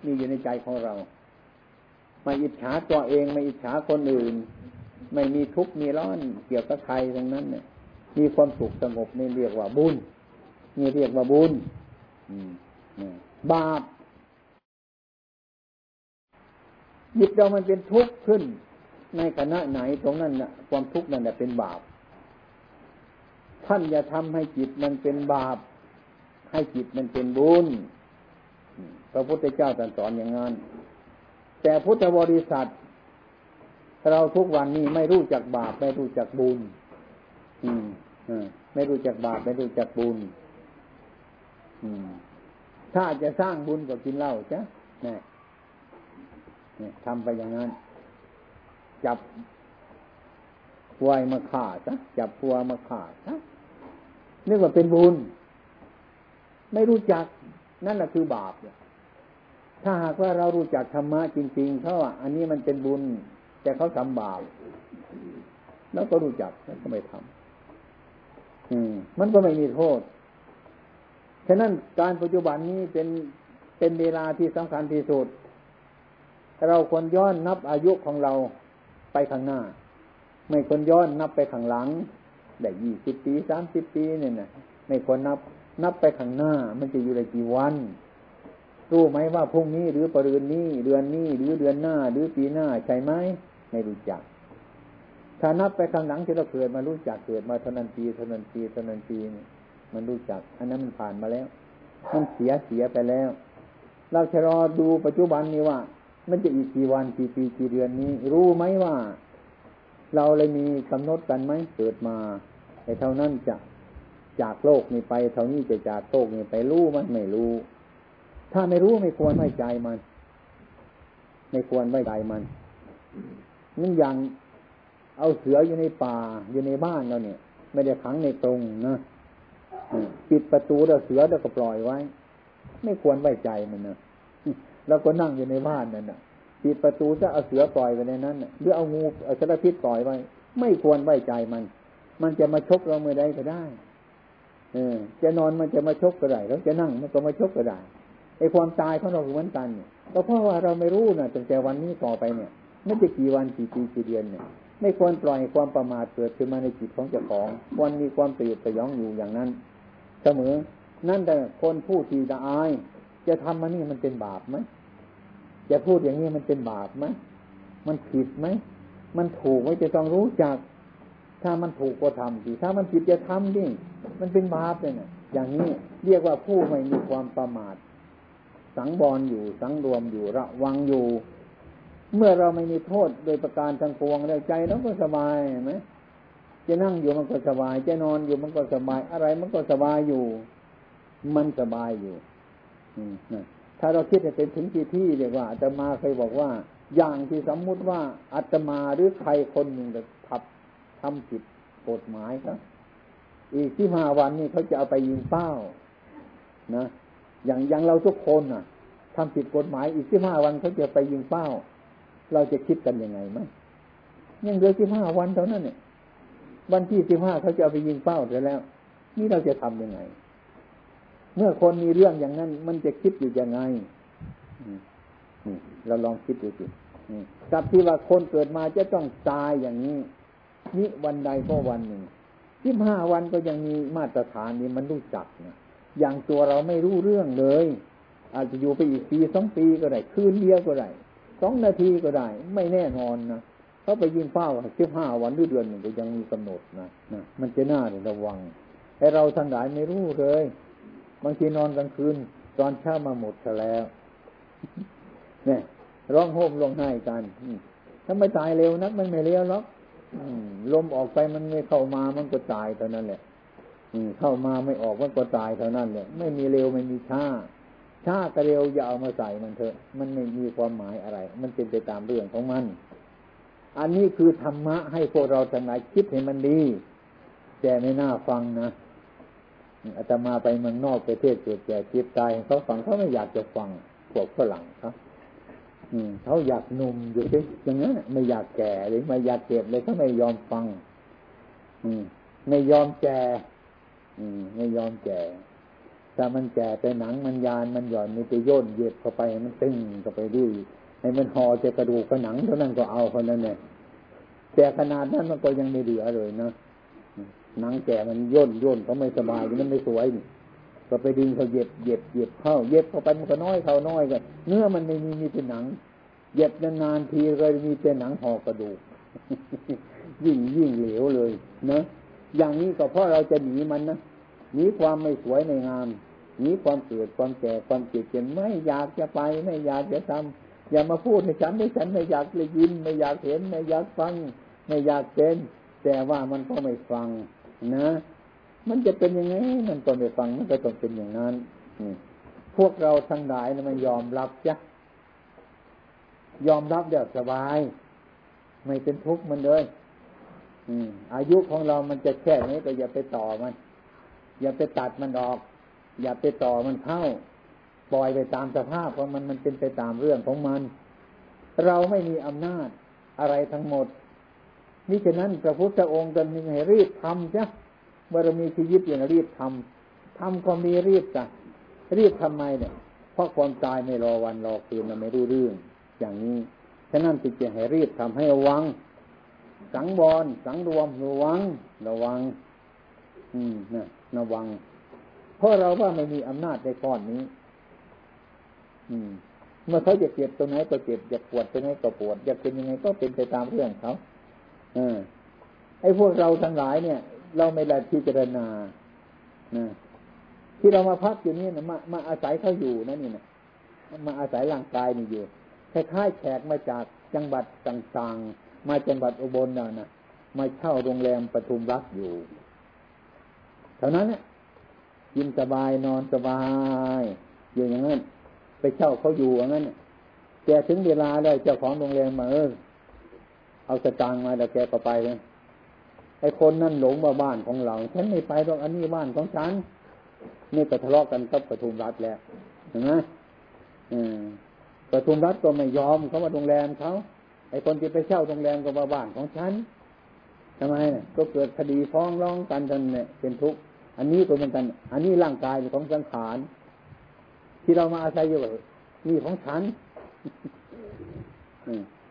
[0.04, 0.94] มีอยู่ในใจของเรา
[2.24, 4.34] ไม่อิจฉาตัวเอง ไม่อิจฉาคนอื่น
[5.14, 7.66] ไม่มีทุกข์มีร้อนเกี่ยวกับใครตรงนั้นเนี่ย
[8.18, 9.96] มีความสุขสงบนี่เรียกว่าบุญ
[10.80, 11.52] นี่เรียกว่าบุญ
[13.52, 13.82] บาป
[17.18, 18.44] จิตเรามันเป็นทุกข์ขึ้น
[19.18, 21.80] ในขณะไหนตรงนั้นน่ะ ความทุกข์นั่นแหละเป็นบาป
[23.66, 25.58] ท่านอย่าทำให้จิตมันเป็นบาป
[26.52, 27.66] ให้จิตมันเป็นบุญ
[29.12, 30.54] พระพุทธเจ้าตรัสสอนอย่างนั้น
[31.62, 32.68] แต่พุทธบริษัท
[34.12, 36.60] เราทุกวันนี้ไม่รู้จักบาปไม่รู้จักบุญ
[37.64, 37.86] อืม
[38.74, 40.18] ไม่รู้จักบาปไม่รู้จักบุญ
[42.94, 44.60] ถ้าจะสร้างบุญก็กินเหล้าจ้ะ
[45.06, 45.16] นี่
[46.80, 47.70] นี่ทำไปอย่างนั้น
[49.06, 49.18] จับ
[51.06, 53.34] วายมาฆ่าซะจับพัวมาฆ่าซะ
[54.48, 55.16] นี่ก็เป็นบุญ
[56.74, 57.26] ไม่รู้จัก
[57.86, 58.54] นั่นแหละคือบาป
[59.84, 63.02] ถ้าหากว่าเรารู้จักธรรมะจริงๆเขาว่าอันนี้มันเป็นบุญ
[63.62, 64.42] แต่เขาทำบาป
[65.94, 67.37] แล้วก็รู้จักแล้วก็ไม่ทำ
[69.20, 70.00] มันก็ไม่มีโทษ
[71.48, 73.08] ฉะนั้นการปัจจุบันนี้เป็น
[73.80, 75.28] เป็นเวลาที่สำคัญที่สุด
[76.68, 78.34] เราควรย้อนนับอายุของเรา
[79.14, 79.60] ไปข้างหน้า
[80.50, 81.88] ไม่ควรย้อนนับไปข้างหลัง
[82.62, 84.50] ได้ยี่สิบปีสามสิบปีเนี่ยนะ
[84.88, 85.40] ไม่ควรนับ
[85.84, 87.76] นับไปข้างหน้า มันจะอยู่ได้กี่วัน
[88.92, 93.12] รู้ไหมว่าพรุ่งนี้หรือปรืนนี้เดือนนี้หรือเดือนหน้า หรือปีหน้าใช่ไหม
[93.72, 94.22] ไม่รู้จัก
[95.42, 99.44] ถ้านับไปข้างหลังที่เราเกิดมารู้จักเกิดมาเท่านั้นปีเท่านั้นปีเท่านั้นปีนี่
[99.94, 101.46] มันรู้จัก อันนั้นมันผ่านมาแล้ว
[102.14, 103.30] มันเสียเสียไปแล้ว
[104.14, 105.78] เราจะรอดูปัจจุบันนี้ว่า
[106.30, 108.96] มันจะอีกกี่วันกี่ปีกี่เดือนนี้ รู้ไหมว่า
[110.16, 112.16] เราเลยมีกำหนดกันไหมเกิดมา
[112.84, 113.56] ไอ้เท่านั้นจะ
[114.42, 117.52] จากโลกนี้ไป เท่านี้จะจากโลกนี้ไปรู้มันไม่รู้
[118.54, 119.98] ถ้าไม่รู้ไม่ควรไม่ใจมัน
[121.52, 122.42] ไม่ควรไม่ใจมัน
[123.82, 124.16] นั่นอย่าง
[125.18, 126.18] เอาเสืออยู่ในป่า
[126.52, 127.38] อยู่ในบ้านเราเนี่ย
[127.74, 128.98] ไม่ได้ขังในตรงนะ
[130.30, 131.98] ปิดประตูแล้วเสือแล้วก็ปล่อยไว้
[132.84, 133.98] ไม่ควรไว้ใจมันนะ
[134.88, 136.20] แล้วก็นั่งอยู่ในบ้านนั่นนะ
[136.64, 140.16] ปิดประตูจะเอาเสือปล่อยไว้ในนั้นหรือเอางูเอาสารพิษปล่อยไว้
[140.60, 141.64] ไม่ควรไว้ใจมัน
[142.22, 143.64] มันจะมาชกเราเมื่อใดก็ได้
[144.74, 147.80] เออจะนอนมันจะมาชกก็ได้แล้วจะนั่งมันก็มาชกก็ได้
[148.40, 152.50] ไอ้ความตายของเราเหมือนกันเนี่ยก็เพราะว่าเราไม่รู้นะตั้งแต่วันนี้ต่อไปเนี่ย
[152.86, 154.44] ไม่จะกี่วันกี่ปีกี่เดือนเนี่ย
[154.82, 157.48] ไม่ควรปล่อยความประมาทเกิดขึ้นมาในจิตของเจ้าของ
[157.80, 159.50] วันมีความตื่นสยองอยู่อย่างนั้น
[160.24, 160.54] เสมอ
[161.10, 162.70] นั่นแต่คนพูดทีละอาย
[163.28, 164.56] จะทำมันนี่มันเป็นบาปไหม
[165.72, 167.06] จะพูดอย่างนี้มันเป็นบาปไหม
[167.88, 168.48] มันผิดไหม
[169.18, 170.56] มันถูกไว้จะต้องรู้จัก
[171.44, 173.66] ถ้ามันถูกก็ทำดีถ้ามันผิดจะทำดิ
[174.20, 175.70] มันเป็นบาปเลยนะอย่างนี้
[176.06, 177.76] เรียกว่าผู้ไม่มีความประมาท
[178.78, 181.06] สังบอลอยู่สังรวมอยู่ระวังอยู่
[182.16, 185.72] เมื่อเราไม่มีโทษโดยประการทางปวงแล้วใจเราก็สบายไหม
[186.68, 190.26] จะนั่งอยู่มันก็สบาย จะนอนอยู่มันก็สบาย อะไรมันก็สบายอยู่
[191.36, 192.16] มันสบายอยู่
[193.80, 196.50] ถ้าเราคิดจะเป็นถึงที่ที่เรียกว่าจะมาเคยบอกว่า
[196.96, 198.00] อย่างที่สมมุติว่า
[198.34, 200.42] อาตมาหรือใครคนหนึ่งจะทับ
[201.02, 201.42] ทำผิด
[201.90, 202.58] กฎหมายครับ
[203.56, 205.52] อีกที่ห้าวันนี้เขาจะเอาไปยิงเป้า
[206.76, 206.86] นะ
[207.46, 208.64] อย่างอย่างเราทุกคนน่ะ
[209.16, 211.48] ทำผิดกฎหมายอีกที่ห้าวันเขาจะไปยิงเป้า
[212.34, 213.40] เราจะคิดกันยังไงไหม
[214.46, 215.78] ยังเหลือที่ห้าวันเท่านั้นเนี่ย
[216.74, 218.60] วันที่สิบห้าเขาจะเอาไปยิงเป้าเสร็จแล้ว
[219.18, 220.00] นี่เราจะทํำยังไง
[221.36, 223.60] เมื่อคนมีเรื่องอย่างนั้น มันจะคิดอยู่ยังไง
[225.88, 226.66] เราลองคิดดูสิ
[227.52, 229.98] กับที่ว่าคนเกิดมาจะต้องตายอย่างนี้
[230.78, 232.02] นี่วันใดก็วันหนึ่ง
[232.64, 235.56] สิบห้าวันก็ยังมีมาตรฐานนี้มันรู้จักนะ
[236.00, 237.66] อย่างตัวเราไม่รู้เรื่องเลย
[238.36, 240.90] อาจจะอยู่ไปอีกปีสองปีก็ได้ คืนเดียวก็ได้
[241.42, 243.42] สองนาทีก็ได้ ไม่แน่นอนนะ
[243.84, 248.38] เขาไปยิงเป้าสิบห้าวันหรือเดือนหนึ่งก็ยังมีกำหนดนะนะมันจะน่าระวัง
[249.00, 250.44] ให้เราทั้งหลายไม่รู้เลย
[251.24, 252.16] บางทีนอนกลางคืน
[252.60, 253.84] ตอนเช้ามาหมดแล้ว
[255.46, 255.62] เนี่ย
[256.14, 257.24] ร้องโฮมร้องไห้กัน
[258.06, 259.64] ถ้าไม่ตายเร็วนักมันไม่เร็วหรอก
[260.74, 263.22] ลมออกไปมันไม่เข้ามามันก็ตายเท่านั้นแหละ
[264.20, 267.24] เข้ามาไม่ออกมันก็ตายเท่านั้นแหละไม่มีเร็วไม่มีช้า
[268.08, 272.64] ช้ากับเร็วอย่าเอามาใส่มันเถอะ มันไม่มีความหมายอะไร มันเป็นไปตามเรื่องของมัน
[273.80, 276.60] อันนี้คือธรรมะให้พวกเราทั้งหลายคิดให้มันดี
[277.62, 278.70] แต่ไม่น่าฟังนะ
[279.98, 283.70] อาตมาไปเมืองนอกไปเทศเกิดแก่จิตใจเขาฟังเขาไม่อยากจะฟัง
[284.12, 284.94] พวกฝรั่งครับ
[286.24, 290.66] เขาอยากหนุ่มอยู่ที่อย่างนั้นไม่อยากแก่หรือไม่อยากเก็บเลยเขาไม่ยอมฟัง
[291.84, 292.02] อืม
[292.50, 293.20] ไม่ยอมแก่
[294.20, 295.22] อืม ไม่ยอมแก่
[296.18, 300.52] ถ้ามันแก่แต่หนังมันยานมันหย่อนมันไปโยนเย็บเข้าไปมันตึงเข้าไปด้วย
[301.02, 303.58] ให้มันห่อจะกระดูกกระหนังเท่านั้นก็เอาคนนั้นเนี่ย
[304.54, 306.50] แต่ขนาดนั้นมันก็ยังไม่เหลือเลยนะ
[307.60, 310.06] หนังแก่มันย่นย่นเขาไม่สบายมันไม่สวย
[310.90, 315.64] ก็ไปดึงเขาเย็บเย็บเย็บเข้าเย็บเข้าไปมันก็น้อยเขาน้อยกันเนื้อมันไม่มีมีแต่หนัง
[316.36, 318.78] เย็บนานๆทีก็มีแต่หนังห่อกระดูก
[320.26, 321.32] ยิ่งยิ่งเหลวเลย
[321.72, 321.80] นะ
[322.38, 323.98] อย่างนี้ก็เพราะเราจะหนีมันนะ
[324.54, 325.88] หนีความไม่สวยในงาม
[326.40, 334.14] หนีความเกิดความแก่ความเจ็บเจ็บไม่อยากจะไป ไม่อยากจะทำอย่ามาพูดให้ฉันให้ฉันไม่อยากเลยยิน ไม่อยากเห็น ไม่อยากฟัง
[334.68, 335.36] ไม่อยากเป็น
[335.84, 337.08] แต่ว่ามันก็ไม่ฟัง
[337.76, 337.90] นะ
[338.70, 339.36] มันจะเป็นยังไง
[339.70, 341.34] มันก็ไม่ฟัง มันก็ต้องเป็นอย่างนั้น
[342.58, 344.56] พวกเราทั้งหลายนะมันยอมรับจ้ะ
[346.48, 347.58] ยอมรับเดี๋ยวสบาย
[348.66, 349.64] ไม่เป็นทุกข์มันเลย
[351.16, 353.54] อายุของเรามันจะแค่นี้ก็อย่าไปต่อมัน
[354.42, 355.38] อย่าไปตัดมันออก
[356.02, 357.02] อย่าไปต่อมันเข้า
[357.92, 360.62] ปล่อยไปตามสภาพเพราะมันมันเป็นไปตามเรื่องของมัน
[361.66, 362.68] เราไม่มีอำนาจ
[363.20, 363.88] อะไรทั้งหมด
[364.90, 367.44] นี่ฉะนั้นพระพุทธองค์จะมีให้รีบทำจ้ะ
[368.08, 371.24] เมื่อเรามีชีวิตอย่างรีบทำทำความดีรีบจ้ะ
[371.98, 372.74] รีบทำไมเนี่ย
[373.14, 375.54] เพราะความตายไม่รอวันรอคืนเราไม่รู้เรื่อง
[376.00, 376.38] อย่างนี้
[376.92, 378.64] ฉะนั้นจิตจะให้รีบทำให้ระวัง
[379.74, 381.40] สังวรสังรวมระวัง
[381.88, 382.20] ระวัง
[383.34, 384.46] อืมนะระวัง
[385.38, 387.22] เพราะเราว่าไม่มีอำนาจในก้อนนี้
[388.90, 389.10] อืม
[389.68, 393.94] เมื่อเขาจะเจ็บตรงไหนก็เจ็บอยากปวดตรงไหนก็ปวดอยากเป็นยังไงก็เป็นไปตามเรื่องเขา
[394.76, 394.98] เออ
[395.82, 397.00] ไอ้พวกเราทั้งหลายเนี่ย
[397.38, 398.46] เราไม่ได้พิจารณา
[400.60, 403.26] ที่เรามาพักอยู่นี่นะมามาอาศัยเขาอยู่นั่นนี่นะ
[404.06, 405.24] มาอาศัยร่างกายนี่อยู่
[405.72, 406.84] คล้ายๆแขกมาจาก
[407.16, 409.90] จังหวัดต่างๆ มาจังหวัดอุบลน่ะนะ
[410.38, 412.12] มาเช่าโรงแรมปทุมรัฐอยู่
[413.78, 414.22] เท่านั้นเนี่ย
[415.18, 416.42] กินสบายนอนสบา
[417.00, 417.04] ย
[417.54, 418.00] อยู่อย่างนั้น
[418.60, 419.64] ไปเช่าเขาอยู่อย่างนั้น
[420.46, 422.50] แกถึงเวลาได้เจ้าของโรงแรมมาเออ
[423.66, 425.18] เอาสตางค์มาแล้วแกก็ไปเลย
[426.22, 429.52] ไอ้คนนั่นหลงมาบ้านของเรา ฉันไม่ไปหรอกอันนี้บ้านของฉัน
[430.56, 432.18] นี่ก็ทะเลาะกันกับปทุมรัฐแล้ว
[432.70, 432.92] เห็นไหม
[434.92, 436.92] ปทุมรัฐก็ไม่ยอมเขามาโรงแรมเขา
[437.52, 439.54] ไอ้คนที่ไปเช่าโรงแรมก็มาบ้านของฉัน
[440.58, 443.60] ทำไมเนี่ยก็เกิดคดีฟ้องร้องกันจนเนี่ยเป็นทุกข์
[443.98, 446.38] อันนี้ก็เหมือนกัน อันนี้ร่างกายของสังขาร
[447.64, 448.40] ที่เรามาอาศัยอยู่
[449.08, 449.62] นี่ของฉัน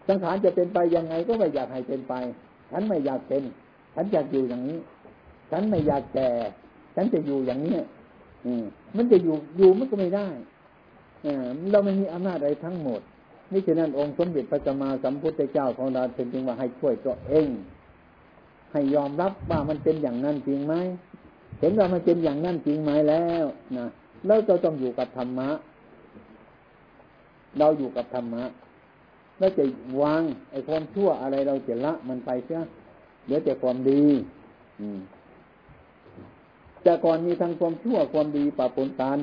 [0.09, 2.15] สังขารจะเป็นไปยังไงก็ไม่อยากให้เป็นไป
[2.71, 3.43] ฉันไม่อยากเป็น
[3.95, 4.79] ฉันอยากอยู่อย่างนี้
[5.51, 6.31] ฉันไม่อยากแก่
[6.95, 7.79] ฉันจะอยู่อย่างนี้
[8.45, 8.53] อื
[8.97, 10.29] มันจะอยู่อยู่มันก็ไม่ได้
[11.71, 13.01] เราไม่มีอำนาจอะไรทั้งหมด
[13.53, 17.49] นี่ฉะนั้นองค์สมเด็จพระสัมมาสัมพุทธเจ้าของเราจึงว่าให้ช่วยตัวเอง
[18.73, 20.75] ให้ยอมรับว่ามันเป็นอย่างนั้นจริงไหม
[21.61, 23.45] เห็นว่ามันเป็นอย่างนั้นจริงไหมแล้ว
[23.77, 23.87] นะ
[24.27, 25.51] แล้วเราต้องอยู่กับธรรมะ
[27.59, 28.45] เราอยู่กับธรรมะ
[29.39, 29.65] แล้วจะ
[30.03, 32.61] วางไอ้ความชั่วอะไรเราจะละมันไปเสีย
[33.25, 34.03] เหลือแต่ความดี
[34.81, 34.99] อืม
[36.83, 39.19] แต่ก่อนมีทั้งความชั่วความดีปะปนกัน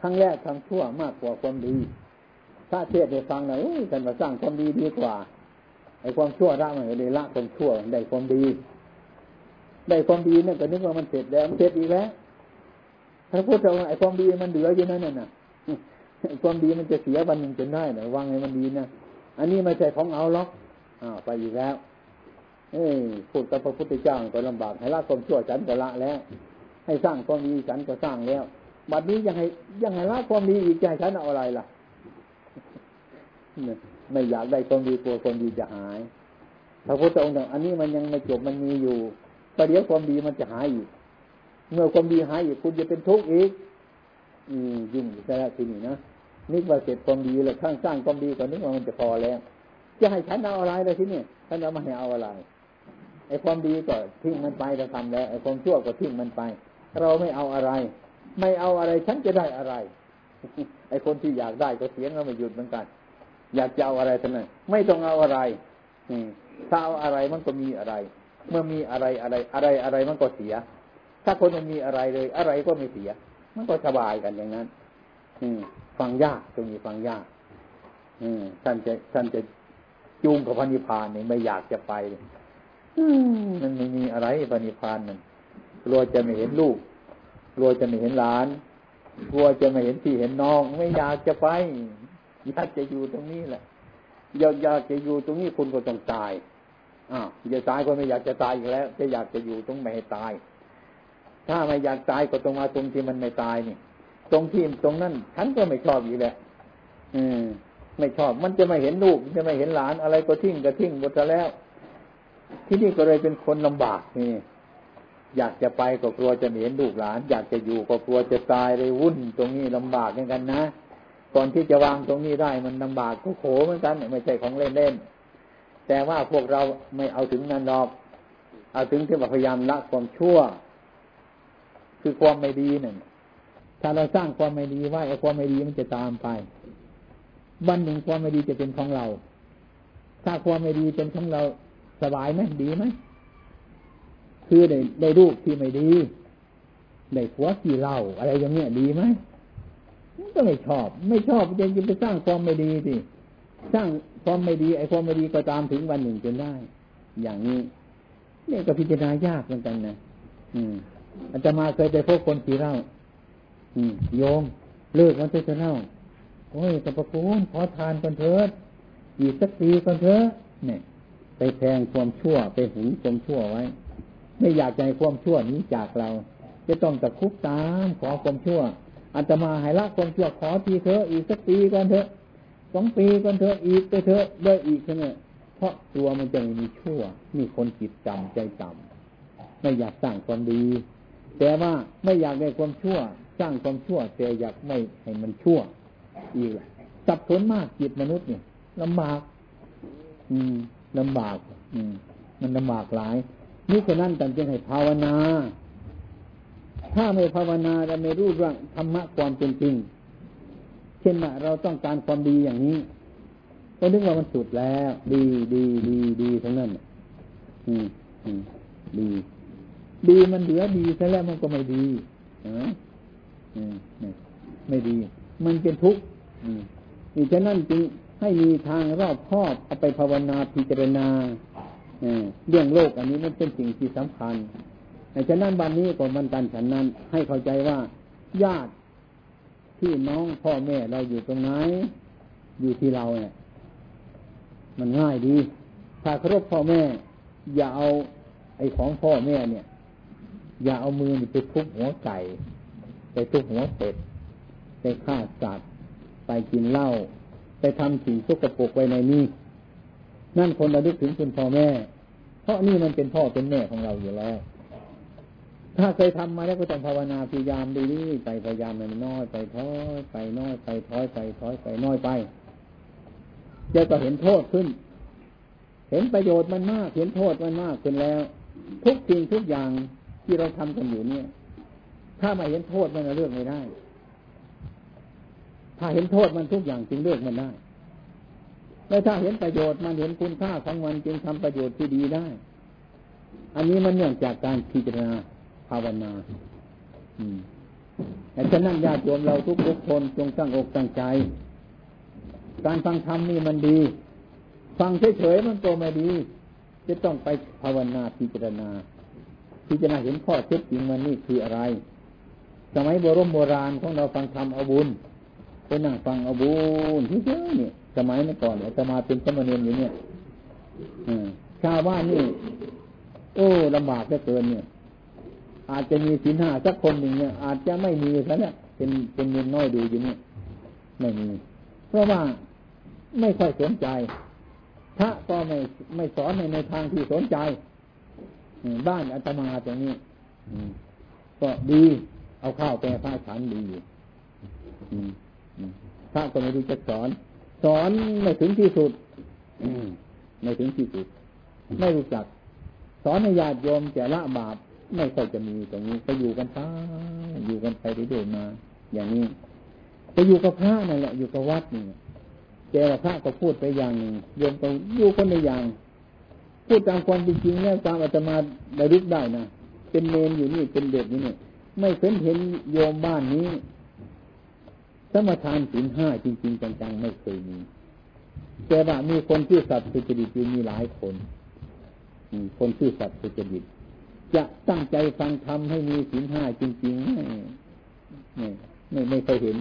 [0.00, 1.76] ทั้งแรกทั้งชั่วมากกว่าความดี
[2.70, 3.60] ถ้าเทศให้ฟังหน่อย
[3.90, 5.14] ฉันมาสร้างความดีดีกว่า
[6.02, 8.42] ไอ้ความชั่วละมันเลยละความชั่วได้ความดี
[9.90, 12.08] ได้ความดีเนั่นก็นึกว่ามันเสร็จแล้วมันเสร็จอีกแล้ว
[13.30, 15.28] พระพุทธองค์ไอ้ความดีมันเหลืออยู่นั่นน่ะ
[16.42, 18.86] ความดีมันจะเสียวันหนึ่งจนได้นะวางให้มันดีนะ
[19.38, 20.48] อันนี้ไม่ใช่ของเอาล็อก
[21.02, 21.74] อ้าวไปอีกแล้ว
[22.72, 22.84] เอ้
[23.30, 26.18] พูดกับพระพุทธเจ้าก็ลำบากให้ละความชั่วฉันก็ละแล้ว
[26.86, 28.42] ให้สร้างความดีฉันก็สร้างแล้ว
[28.92, 29.46] บัดนี้ยังให้
[29.82, 31.64] ยังให้ละความดีอีกใจฉันเอาอะไรล่ะ
[34.12, 35.98] ไม่อยากได้ความดีกลัวความดีจะหาย
[36.86, 38.96] พระพุทธองค์อันนี้มันยังไม่จบมันมีอยู่
[39.58, 40.88] ประเดี๋ยวความดีมันจะหายอีก
[41.72, 43.50] เมื่อความดีหายอีกคุณจะเป็นทุกข์อีก
[44.50, 45.94] อืมยิ่งอยู่แค่ทีนี้นะ
[46.52, 49.38] นึกว่าเสร็จความดีแล้วข้างสร้างความดีก่อนนึกว่ามันจะพอแล้ว
[50.00, 52.28] จะให้ฉันเอาอะไรเลยทีนี่ฉันเอามาให้เอาอะไร
[53.28, 56.40] ไอ้ความดีก็ทิ้งมันไปเราทำแล้วไอ้ความชั่วก็ทิ้งมันไป
[57.00, 57.70] เราไม่เอาอะไร
[58.40, 59.74] ไม่เอาอะไรฉันจะได้อะไร
[60.90, 62.84] ไอ้คนที่อยากได้ก็เสียงเราไม่หยุดเหมือนกัน
[63.56, 65.38] อยากจะเอาอะไรท่านนั้นไม่ต้องเอาอะไร
[66.70, 67.94] ถ้าเอาอะไรมันก็มีอะไร
[68.50, 70.54] เมื่อมีอะไรอะไร อะไรอะไรมันก็เสีย
[71.24, 73.10] ถ้าคนมันมีอะไรเลย อะไรก็ไม่เสีย
[73.54, 74.66] มันก็สบายกันอย่างนั้น
[75.40, 75.60] อืม
[75.98, 77.24] ฟังยากตรงนี้ฟังยาก
[78.22, 79.40] อืมท่านจะท่านจะ
[80.24, 81.92] จูงกับพระนิพพานเนี่ยไม่อยากจะไป
[83.62, 85.18] มันไม่มีอะไรพระนิพพานมัน
[85.84, 86.76] กลัวจะไม่เห็นลูก
[87.56, 88.46] กลัวจะไม่เห็นหลาน
[89.32, 91.48] กลัวจะไม่เห็นพี่เห็นน้อง ไม่อยากจะไป
[92.50, 93.62] อยากจะอยู่ตรงนี้แหละ
[94.38, 96.32] อยากอยากจะอยู่ตรงนี้คุณก็ต้องตาย
[97.12, 100.32] อ้าวจะตายก็ไม่อยากจะตายอีกแล้ว จะอยากจะอยู่ตรงไม่ให้ตาย
[101.48, 103.76] ถ้าไม่อยากตายก็ตรงมาตรงที่มันไม่ตายนี่
[104.32, 106.34] ตรงที่ตรงนั้นฉันก็ไม่ชอบอยู่แหละ
[107.14, 107.42] อืม
[107.98, 111.48] ไม่ชอบ มันจะไม่เห็นลูกจะไม่เห็นหลานอะไรก็ทิ้งก็ทิ้งหมดแล้ว
[112.66, 114.32] ที่นี่ก็เลยเป็นคนลำบากนี่
[115.36, 120.62] อยากจะไปก็กลัวจะเห็นลูกหลาน อยากจะอยู่ก็กลัวจะตายเลยวุ่น ตรงนี้ลำบากเหมือนกันนะ
[121.34, 124.94] ก่อนที่จะวางตรงนี้ได้มันลำบากก็โขเหมือนกันไม่ใช่ของเล่นเล่น
[125.88, 126.62] แต่ว่าพวกเรา
[126.96, 127.88] ไม่เอาถึงนั้นหรอก
[128.74, 130.38] เอาถึงที่พยายามละความชั่ว
[132.00, 132.96] คือความไม่ดีหนั่น
[133.80, 136.28] ถ้าเราสร้างความไม่ดีไว้ไอ้ความไม่ดีมันจะตามไป
[137.68, 139.06] วันหนึ่งความไม่ดีจะเป็นของเรา
[140.24, 141.42] ถ้าความไม่ดีเป็นของเรา
[142.02, 142.84] สบายไหมดีไหม
[144.46, 145.88] คือได้ได้ลูกที่ไม่ดี
[147.14, 149.02] ได้ผัวที่เล่าอะไรอย่างเงี้ยดีไหม
[150.34, 152.94] ก็ไม่ชอบ ไม่ชอบจะจะไปสร้างความไม่ดีสิ
[153.74, 153.88] สร้าง
[154.24, 156.52] ความไม่ดีไอ้ความไม่ดีก็ตามถึงวันหนึ่งจนได้
[157.22, 157.58] อย่างนี้
[158.48, 159.96] เนี่ยก็พิจารณายากเหมือนกันนะ
[160.54, 160.74] อืม
[161.30, 162.74] อาจจะมาเคยไปพบคนขี่เล่า
[163.76, 164.42] อืมโยม
[164.96, 165.74] เลิกมันจะเล่า
[166.52, 168.48] โอ้ยตะประคุณขอทานกันเถิด
[169.20, 170.22] อีกสักปีกันเถอะ
[170.66, 170.80] เนี่ย
[171.38, 173.62] ไปแทงความชั่วไปหึงความชั่วไว้
[174.38, 176.08] ไม่อยากใจความชั่วนี้จากเรา
[176.68, 178.60] จะต้องตะคุกตามขอความชั่ว
[179.14, 182.06] อาตมาให้ละความชั่วขอทีเถอะอีกสักปีก่อนเถอะ
[182.72, 185.14] สองปีก่อนเถอะอีกไปเถอะได้อีกเนี่ย
[185.56, 187.00] เพราะตัวมันจะมีชั่ว
[187.36, 190.62] มีคนจิตจำใจจำไม่อยากสร้างความดี
[191.38, 191.72] แต่ว่า
[192.04, 192.98] ไม่อยากได้ความชั่ว
[193.38, 195.58] สร้างความชั่ว แต่อยากไม่ให้มันชั่ว
[196.36, 196.66] อีกแหละ
[197.06, 198.42] สับสนมากจิตมนุษย์เนี่ย
[198.82, 199.20] ลำบาก
[200.30, 200.56] อืม
[200.98, 201.36] ลำบาก
[201.74, 201.92] อืม
[202.40, 203.16] มันลำบากหลาย
[203.70, 205.14] นี่ฉะนั้นจึงให้ภาวนา
[206.94, 209.74] ถ้าไม่ภาวนาจะไม่รู้เรื่องธรรมะความเป็นจริง
[211.00, 212.78] เช่นว่าเราต้องการความดีอย่างนี้
[213.78, 215.22] ก็นึกว่ามันสุดแล้ว ดี
[215.54, 216.70] ดีดีดีทั้งนั้น
[217.68, 217.86] อืม
[218.24, 218.40] อืม
[218.98, 219.08] ดี
[220.08, 221.84] ดีมันเหลือดีซะแล้วมันก็ไม่ดี
[222.46, 222.48] อ
[223.56, 223.74] อืม
[224.68, 224.96] ไม่ดี
[225.44, 226.00] มันเป็นทุกข์
[227.14, 227.82] อีกฉะนั้นจึง
[228.20, 231.06] ให้มีทางรอบครอบเอาไปภาวนาพิจารณา
[232.48, 234.34] เรื่องโลกอันนี้มันเป็นสิ่งที่สำคัญ
[235.28, 237.78] ฉะนั้นวันนี้ก็มันกันฉันนั้น ให้เข้าใจว่า
[238.42, 238.70] ญาติ
[239.78, 241.50] พี่น้องพ่อแม่เราอยู่ตรงไหน
[242.60, 243.32] อยู่ที่เราเนี่ย
[244.78, 245.36] มันง่ายดี
[246.02, 246.80] ถ้าเคารพพ่อแม่
[247.56, 247.86] อย่าเอา
[248.58, 249.64] ไอ้ของพ่อแม่เนี่ย
[250.64, 252.18] อย่าเอามือไปทุบหัวไก่
[253.12, 253.94] ไปทุบหัวเป็ด
[254.80, 255.68] ไปฆ่าสัตว์
[256.26, 256.88] ไปกินเหล้า
[257.60, 259.24] ไปทำสิ่งสกปรกไว้ในนี้
[260.38, 261.68] นั่นคนระลึกถึงคุณพ่อแม่
[262.42, 264.36] เพราะนี่มันเป็นพ่อเป็นแม่ของเราอยู่แล้ว
[265.78, 267.86] ถ้าเคยทำมาแล้วก็ต้องภาวนาพยายามดี
[268.24, 272.08] ไปพยายามมันน้อยไปท้อยไปน้อยไปท้อยไปท้อยไปน้อยไป
[273.74, 274.66] จะก็เห็นโทษขึ้น
[275.90, 278.20] เห็นประโยชน์มันมาก เห็นโทษมันมากขึ้นแล้ว
[278.84, 279.70] ทุกสิ่งทุกอย่าง
[280.24, 281.26] ที่เราทำกันอยู่เนี่ย
[282.20, 283.60] ถ้าไม่เห็นโทษมันเลือกไม่ได้
[285.78, 287.50] ถ้าเห็นโทษมันทุกอย่างจึงเลือกมันได้
[288.88, 292.26] แล้วถ้าเห็นประโยชน์มันเห็นคุณค่าของมันจึงทำประโยชน์ที่ดีได้
[293.56, 295.18] อันนี้มันเนื่องจากการพิจารณา
[295.68, 296.12] ภาวนา
[298.32, 301.02] แต่ฉะนั้นญาติโยมเราทุกทุกคนจงตั้งอกตั้งใจ
[302.64, 303.78] การฟังธรรมนี่มันดี
[304.78, 306.10] ฟังเฉยๆมันก็ไม่ดี
[306.86, 307.28] จะต้องไป
[307.62, 308.68] ภาวนาพิจารณา
[309.68, 311.60] พิจารณาเห็นข้อเท็จจริงมันนี่คืออะไร
[312.74, 314.88] สมัยโบรมโบราณของเราฟังธรรมอาบุญ
[315.66, 316.52] ไปนั่งฟังอาบุ
[317.00, 319.92] ญที่เยอะเนี่ยสมัยนั้นก่อนอาตมาเป็นสมณีอยู่เนี่ย
[321.62, 322.22] ชาวบ้านนี่
[323.36, 324.64] โอ้ลำบากเหลือเกินเนี่ย
[325.70, 330.18] อาจจะมีสินห้าสักคนหนึ่งเนี่ย อาจจะไม่มีซะเนี่ยเป็นเป็นเงินน้อยดูอยู่เนี่ย
[331.00, 331.28] ไม่มี
[331.88, 332.20] เพราะว่า
[333.20, 333.86] ไม่ค่อยสนใจ
[334.98, 335.58] พระก็ไม่
[335.96, 337.36] ไม่สอนในในทางที่สนใจ
[338.88, 339.94] บ้านอาตมาตรงนี้
[341.40, 341.84] ก็ดี
[342.40, 343.60] เอาข้าวแปรผ้าฉันดี
[346.12, 347.08] พระก็ไม่รู้จะสอน
[347.64, 347.90] สอน
[348.22, 348.90] ไม่ถึงที่สุด
[350.42, 351.06] ไม่ถึงที่สุด
[351.80, 352.24] ไม่รู้จัก
[353.04, 354.56] สอนให้ญาติโยมแต่ละบาป
[354.96, 358.44] ไม่ค่อยจะมีตรงนี้ไปอยู่กันไปอยู่กันไปเรื่อยๆมา
[358.94, 359.24] อย่างนี้
[360.12, 361.84] ไปอยู่กับพระนั่นแหละ อยู่กับวัดนี่
[362.72, 364.66] แต่พระก็พูดไปอย่างหนึ่งโยมก็
[364.96, 365.62] อยู่คนในอย่าง
[366.66, 368.36] พูดตามความจริงแล้วตามอาตมา
[368.76, 369.44] ได้รึกได้นะ
[369.90, 371.36] เป็นเนนอยู่นี่เป็นเด็กนี่เนี่ย
[371.80, 372.38] ไม่เคยเห็น
[372.72, 373.48] โยมบ้านนี้
[375.12, 377.58] สมทานสินห้าจริง ๆ จังๆไม่เคยมี
[378.68, 381.14] แต่ว่ามีคนที่สัตว์สุจริตอยู่มีหลายคน
[382.58, 383.64] คนที่สัตว์สุจริต
[384.34, 388.48] จะตั้งใจฟังธรรมให้มีสินห้าจริงๆไม่
[388.90, 389.56] ไม่ไม่เคยเห็น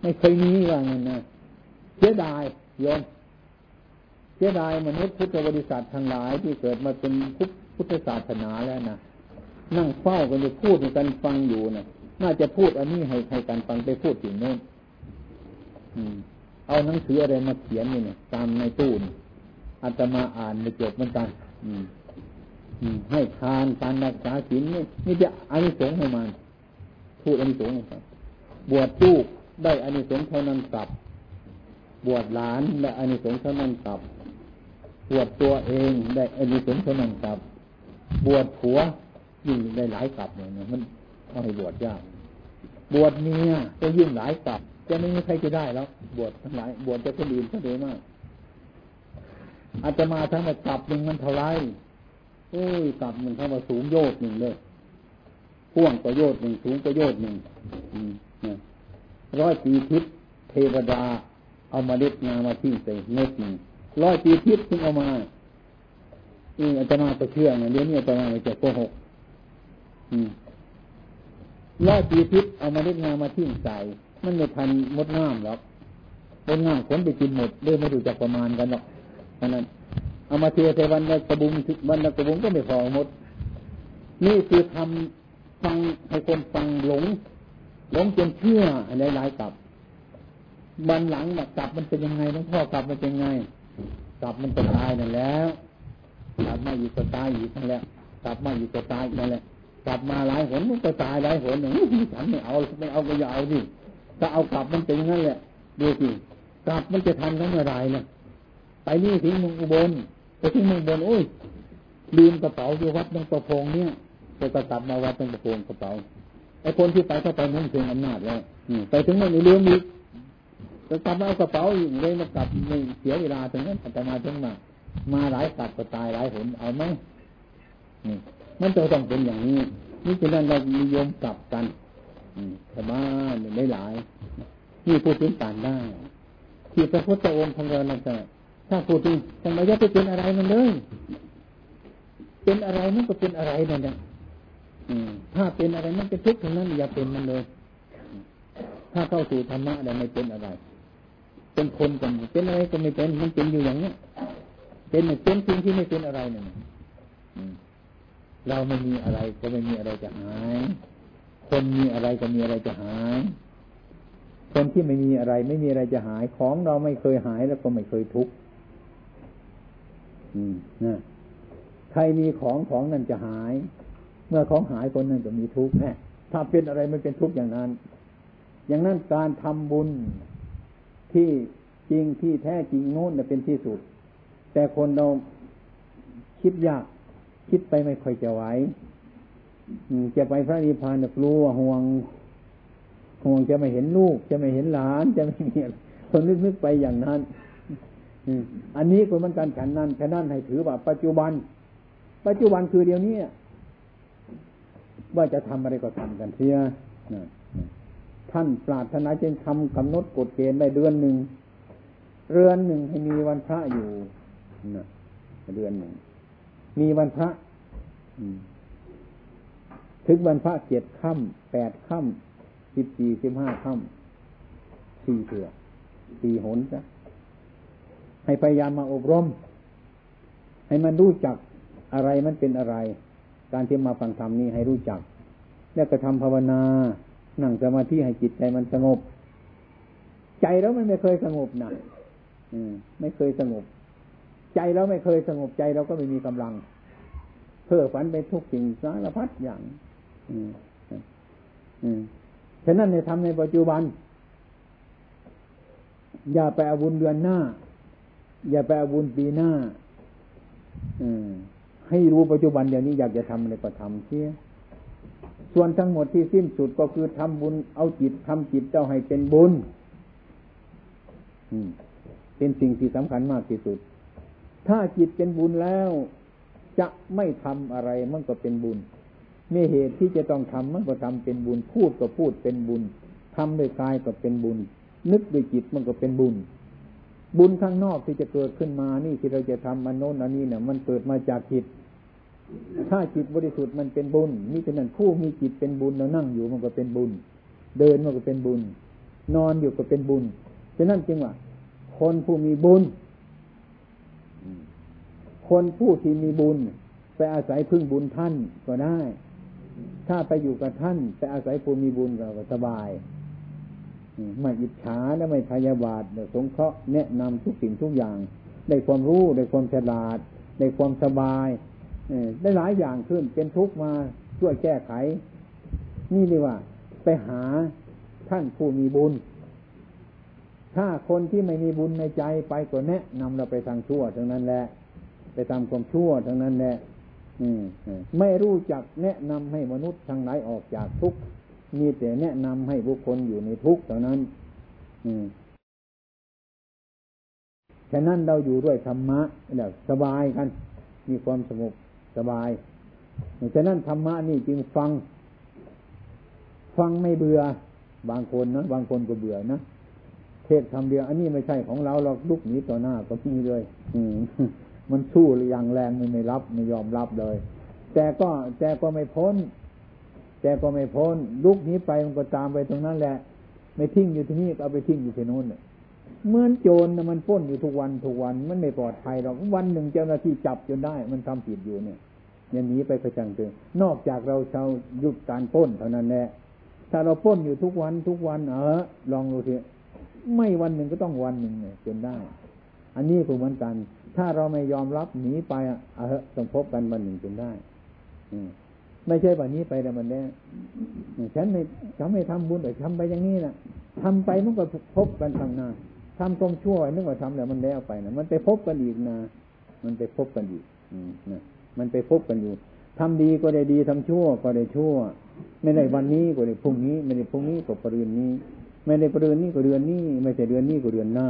[0.00, 1.18] ไม่เคยมีว่างั้นนะ
[1.98, 2.42] เสียดาย
[2.80, 3.00] โยม
[4.36, 7.12] เสียดายมนุษย์พุทธบริษัททั้งหลายที่เกิดมาเป็น
[7.76, 8.98] พุทธศาสนาแล้วนะ
[9.76, 11.84] นั่งเฝ้ากันจะพูดกันฟังอยู่นะ
[12.22, 14.58] น่าจะพูดอันนี้ให้ใครกันฟังไปพูดถึงโน้น
[16.68, 19.02] เอาหนังสืออะไรมาเขียนนี่เนี่ยตามในตู้น
[19.82, 21.28] อาตมาอ่านไม่จบเหมือนกัน
[23.10, 26.26] ให้ทานการรักษาศีลนี่นี่จะอานิสงส์ให้มัน
[27.22, 27.82] พูดอานิสงส์ให้
[28.70, 29.24] บวชลูก
[29.64, 30.88] ได้อานิสงส์เท่านั้นกลับ
[32.06, 34.00] บวชหลานได้อานิสงส์เท่านั้นกลับ
[35.10, 37.38] บวชตัวเองได้อานิสงส์เท่านั้นกลับ
[38.26, 38.78] บวชผัว
[39.46, 40.80] ยิ่งได้หลายกลับเลยนะมัน
[41.30, 42.00] เอาให้บวชยาก
[42.94, 45.86] บวชเมียจะยิ่งหลายกลับจะไม่มีใครจะได้แล้ว
[46.18, 47.98] บวชทั้งหลายบวชจะคนอื่นก็เยอะมาก
[49.82, 51.44] อาจจะมาทั้งหมดกลับหนึ่งมันเท่าไร
[52.52, 54.54] โอ้ยกลับมันเข้ามาสูงโยดหนึ่งเลย
[55.72, 57.34] พ่วงประโยชน์หนึ่งสูงประโยชน์หนึ่ง
[59.40, 60.02] ร้อยปีทิศ
[60.50, 61.02] เทวดา
[61.70, 63.52] เอามาเล็ดงามาทิ้งใส่เม็ดหนึ่ง
[64.02, 65.08] ร้อยปีทิศถึงเอามา
[66.58, 68.90] อืออาจารย์ไปเชื่อเนี่ยเดี๋ยวนี้อาจารย์ไปจะโกหก
[71.88, 73.76] ร้อยปีทิศเอามาเล็ดงามาทิ้งใส่
[74.22, 75.58] มันไม่ทันมดงามหรอก
[76.48, 78.82] มดงามขนไปกินหมดด้วยไม่ดูจักประมาณกันหรอก
[79.36, 79.64] เพราะนั้น
[80.32, 81.52] เอามาเทใส่วันละกระบุง
[81.88, 83.06] วันละกระบุงก็ไม่พอหมด
[84.26, 85.76] นี่คือทำฟัง
[86.08, 87.04] ให้คนฟังหลง
[87.92, 89.52] หลงจนเชื่ออะไรหลายกลับ
[90.88, 91.26] วันหลัง
[91.58, 93.28] กลับมันเป็นยังไงหลวงพ่อกลับมันเป็นยังไง
[94.22, 95.46] กลับมันจะตายนั่นแล้ว
[96.46, 97.82] กลับมาอยู่ก็ตายอีกนั่นแหละ
[98.24, 99.42] กลับมาอยู่ก็ตายนั่นแหละ
[99.86, 101.72] กลับมาหลายหนมันก็ตายหลายหนหนึ่ง
[102.12, 103.60] ฉันไม่เอาไม่เอาก็อย่าเอาดิ
[104.18, 105.38] ถ้าเอากลับมันเป็นงั้นแหละ
[105.80, 106.08] ดูสิ
[106.68, 108.04] กลับมันจะทันเขาเมื่อไรเนี่ย
[108.84, 109.90] ไปนี่ถึงมุงอุบล
[110.42, 111.22] ไปที่มุงอุบลโอ้ย
[112.18, 113.90] ลืมกระเป๋าอยู่วัดตรงประพงเนี่ย
[114.38, 115.90] ไปกระตับมาวัดตรงประพงกระเป๋า
[116.62, 118.40] ไอ้คนที่ไปก็ไปมุ่งถึงอำนาจแล้ว
[118.90, 119.82] ไปถึงมันลืมอีก
[120.88, 124.52] จะกลับมาเอากระเป๋าอีกเลยมากลับไม่เสียเวลาถึงนั้นแต่มาถึงมา
[125.12, 126.82] มาหลายตัดก็ตายหลายหนเอาไหม
[128.60, 129.58] มันจะต้องเป็นอย่างนี้
[130.04, 131.64] นี่ฉะนั้นเรานิยมกลับกัน
[132.72, 133.94] ชาวบ้านได้หลาย
[134.86, 135.78] นี่พูดถึงการได้
[136.72, 138.16] ที่พระพุทธองค์ทำเริญนั่นแต่
[138.72, 140.70] ถ้าพูดถึงทำไมจะไปเป็นอะไรมันเลย
[142.44, 143.94] เป็นอะไรมันก็เป็นอะไรนั่นแหละ
[145.34, 147.42] ถ้าเป็นอะไรมันเป็นทุกข์ทั้งนั้นอย่าเป็นมันเลย
[148.92, 150.48] ถ้าเข้าสู่ธรรมะแล้วไม่เป็นอะไร
[151.54, 153.90] เป็นคนกันเป็นอะไรก็ไม่เป็น มันเป็นอยู่อย่างนี้
[154.90, 156.44] เป็นเป็นสิ่งที่ไม่เป็นอะไรนั่น
[158.48, 160.58] เราไม่มีอะไรก็ไม่มีอะไรจะหาย
[161.48, 163.18] คนมีอะไรก็มีอะไรจะหาย
[164.54, 168.32] คนที่ไม่มีอะไร ไม่มีอะไรจะหายของเราไม่เคยหายแล้วก็ไม่เคยทุกข์
[171.92, 173.52] ใครมีของของนั้นจะหาย
[174.28, 175.90] เมื่อของหายคนนั้นจะมีทุกข์แน่
[176.32, 177.70] ถ้าเป็นอะไรไม่เป็นทุกข์อย่างนั้น
[178.68, 179.88] อย่างนั้นการทำบุญ
[181.12, 181.28] ที่
[181.90, 183.78] จริงที่แท้จริงโน้นเป็นที่สุด
[184.52, 185.06] แต่คนเรา
[186.42, 186.84] คิดยาก
[187.50, 188.42] คิดไปไม่ค่อยจะไหว
[190.16, 191.82] จะไปพระนิพพานกลัวห่วง
[193.24, 195.58] ห่วงจะไม่เห็นลูก จะไม่เห็นหลานจะไม่มี
[196.10, 197.20] คนนึกนึกไปอย่างนั้น
[198.76, 201.32] อันนี้ก็มันการฉันนั้นฉันนั้นให้ถือว่า ปัจจุบัน
[202.26, 203.16] ปัจจุบันคือเดี๋ยวนี้
[205.16, 206.54] ว่าจะทำอะไรก็ทำกันเสีย
[208.32, 211.16] ท่านปราถนาจึงทำกำหนดกฎเกณฑ์ได้เดือนหนึ่ง
[212.32, 213.88] เรือนหนึ่งให้มีวันพระอยู่
[214.76, 214.86] นะ
[215.54, 215.92] เรือนหนึ่ง
[216.80, 217.28] มีวันพระ
[220.06, 225.46] ถึงวันพระเจ็ดค่ำแปดค่ำสิบสี่สิบห้าค่ำสี่เถื่อ
[226.20, 226.80] สี่หนจ้ะ
[228.26, 229.26] ให้พยายามมาอบรม
[230.68, 231.36] ให้มันรู้จัก
[231.94, 232.74] อะไรมันเป็นอะไร
[233.52, 235.00] การที่มาฟังธรรมนี้ให้รู้จัก
[235.74, 236.60] แล้วก็ทำภาวนา
[237.42, 238.98] นั่งสมาธิให้จิตใจมันสงบ
[240.42, 241.70] ใจแล้วมันไม่เคยสงบนะ
[242.52, 243.64] อืม ไม่เคยสงบ
[244.54, 246.52] ใจเราไม่เคยสงบใจเราก็ไม่มีกำลัง
[247.66, 249.60] เพ้อฝันไปทุกสิ่งสารพัดอย่าง
[250.30, 250.50] อืม
[251.82, 252.00] อืม
[252.64, 253.82] ฉะนั้นในทำในปัจจุบัน
[256.34, 257.38] อย่าไปอาวุธเดือนหน้า
[258.50, 259.50] อย่าไปอาวุธปีหน้า
[261.02, 261.28] อืม
[261.88, 264.26] ให้รู้ปัจจุบันเดี๋ยวนี้อยากจะทำอะไรก็ทำเสีย
[265.54, 269.52] ส่วนทั้งหมดที่สิ้นสุดก็คือทำบุญเอาจิตทำจิตเจ้าให้เป็นบุญ
[272.36, 273.78] เป็นสิ่งที่สำคัญมากที่สุด
[274.68, 275.90] ถ้าจิตเป็นบุญแล้ว
[276.78, 278.78] จะไม่ทำอะไรมันก็เป็นบุญ
[279.54, 282.82] มีเหตุที่จะต้องทำมันก็ทำเป็นบุญพูดก็พูดเป็นบุญ
[283.36, 284.58] ทำด้วยกายก็เป็นบุญ
[285.12, 286.34] นึกด้วยจิตมันก็เป็นบุญ
[287.38, 291.64] บุญข้างนอกที่จะเกิดขึ้นมานี่ที่เราจะทำมันโน้นอันนี้เนี่ย มันเกิดมาจากจิต
[292.90, 297.10] ถ้าจิตบริสุทธิ์มันเป็นบุญนี่ฉะนั้นผู้มีจิตเป็นบุญเรานั่งอยู่มันก็เป็นบุญ
[297.78, 298.60] เดินมันก็เป็นบุญ
[299.36, 300.24] นอนอยู่ก็เป็นบุญ
[300.76, 301.32] ฉะนั้นจึงว่า
[301.98, 302.82] คนผู้มีบุญ
[305.48, 306.56] คนผู้ที่มีบุญ
[307.16, 308.34] ไปอาศัยพึ่งบุญท่าน
[308.66, 308.98] ก็ได้
[310.08, 312.88] ถ้าไปอยู่กับท่านไปอาศัยผู้มีบุญก็สบาย
[314.40, 316.02] ไม่อิจฉาและไม่พยาบาท
[316.34, 318.16] สงเคราะห์แนะนำทุกสิ่งทุกอย่าง
[318.68, 320.18] ได้ความรู้ได้ความฉลาด
[320.58, 321.48] ได้ความสบาย
[322.40, 323.92] ได้หลายอย่างขึ้นเป็นทุกข์มา
[324.38, 324.92] ช่วยแก้ไข
[326.12, 326.56] นี่เรียว่า
[327.02, 327.42] ไปหา
[328.30, 329.12] ท่านผู้มีบุญ
[330.76, 334.64] ถ้าคนที่ไม่มีบุญในใจไปก็แนะนำเราไปทางชั่วทั้งนั้นแหละ
[335.34, 336.76] ไปทำความชั่วทั้งนั้นแหละ
[338.18, 341.18] ไม่รู้จักแนะนำให้มนุษย์ทั้งหลายออกจากทุกข์
[341.78, 344.18] มีแต่แนะนำให้บุคคลอยู่ในทุกข์เท่านั้น
[347.92, 349.20] ฉะนั้นเราอยู่ด้วยธรรมะ
[349.56, 350.48] เดี๋ยวสบายกัน
[351.08, 351.72] มีความสงบ
[352.16, 352.48] สบาย
[353.54, 354.90] ฉะนั้นธรรมะนี่จึงฟัง
[356.78, 357.40] ฟังไม่เบื่อ
[358.10, 359.58] บางคนนะบางคนก็เบื่อนะ
[360.44, 363.62] เทศคำเดียว อันนี้ไม่ใช่ของเราเราลุกหนีต่อหน้าก็มีเลย
[363.94, 364.00] อื
[364.90, 367.36] มันสู้อย่างแรงมันไม่รับไม่ยอมรับเลย
[367.94, 369.34] แต่ก็แต่ก็ไม่พ้น
[370.42, 373.16] แต่ก็ไม่พ้นลุกนี้ไปมันก็ตามไปตรงนั้นแหละ
[373.76, 375.44] ไม่ทิ้งอยู่ที่นี่ก็เอาไปทิ้งอยู่ที่โน้น
[376.28, 381.98] เหมือนโจรนะมันพ้นอยู่ทุกวันทุกวันมันไม่ปลอดภัยหรอกวันหนึ่งเจ้าหน้าที่จับจนได้ มันทำผิดอยู่เนี่ย
[382.52, 384.68] อย่างนี้ไปกระจังเตือนนอกจากเราชาว
[385.00, 386.28] หยุดการพ้นเท่านั้นแหละ
[386.90, 388.80] ถ้าเราพ้นอยู่ทุกวันทุกวันเออ
[389.12, 389.54] ลองดูที
[390.36, 392.16] ไม่วันหนึ่งก็ต้องวันหนึ่งเนี่ยจนได้
[392.96, 393.74] อันนี้ก็เหมือนกัน
[394.16, 397.50] ถ้าเราไม่ยอมรับหนีไปอะเออต้องพบกันวันหนึ่งจนได้
[398.32, 398.38] อื
[399.06, 400.22] ไม่ใช่แบบนี้ไปแต่มันแน่
[401.34, 401.60] ฉันไม่
[401.98, 403.54] ฉันไม่ทำบุญแต่ทำไปอย่างนี้นะ
[404.02, 404.64] ทำไปมันก็
[404.96, 405.68] พบกันทางหน้า
[406.18, 409.16] ทำความชั่วนึกว่าทำแล้วมันแล้วไปนะมันไปพบกันอีกนะ
[409.84, 410.64] มันไปพบกันอีก
[411.30, 411.40] นะ
[411.78, 412.52] มันไปพบกันอยู่
[412.98, 414.94] ทำดีก็ได้ดีทำชั่วก็ได้ชั่ว
[415.62, 418.30] ไม่ได้วันนี้ก็ได้พรุ่งนี้ ไม่ได้พรุ่งนี้ก็ปรืนนี้
[418.86, 421.28] ไม่ได้ปรืนนี้ก็เดือนนี้ ไม่ใช่เดือนนี้ก็เดือนหน้า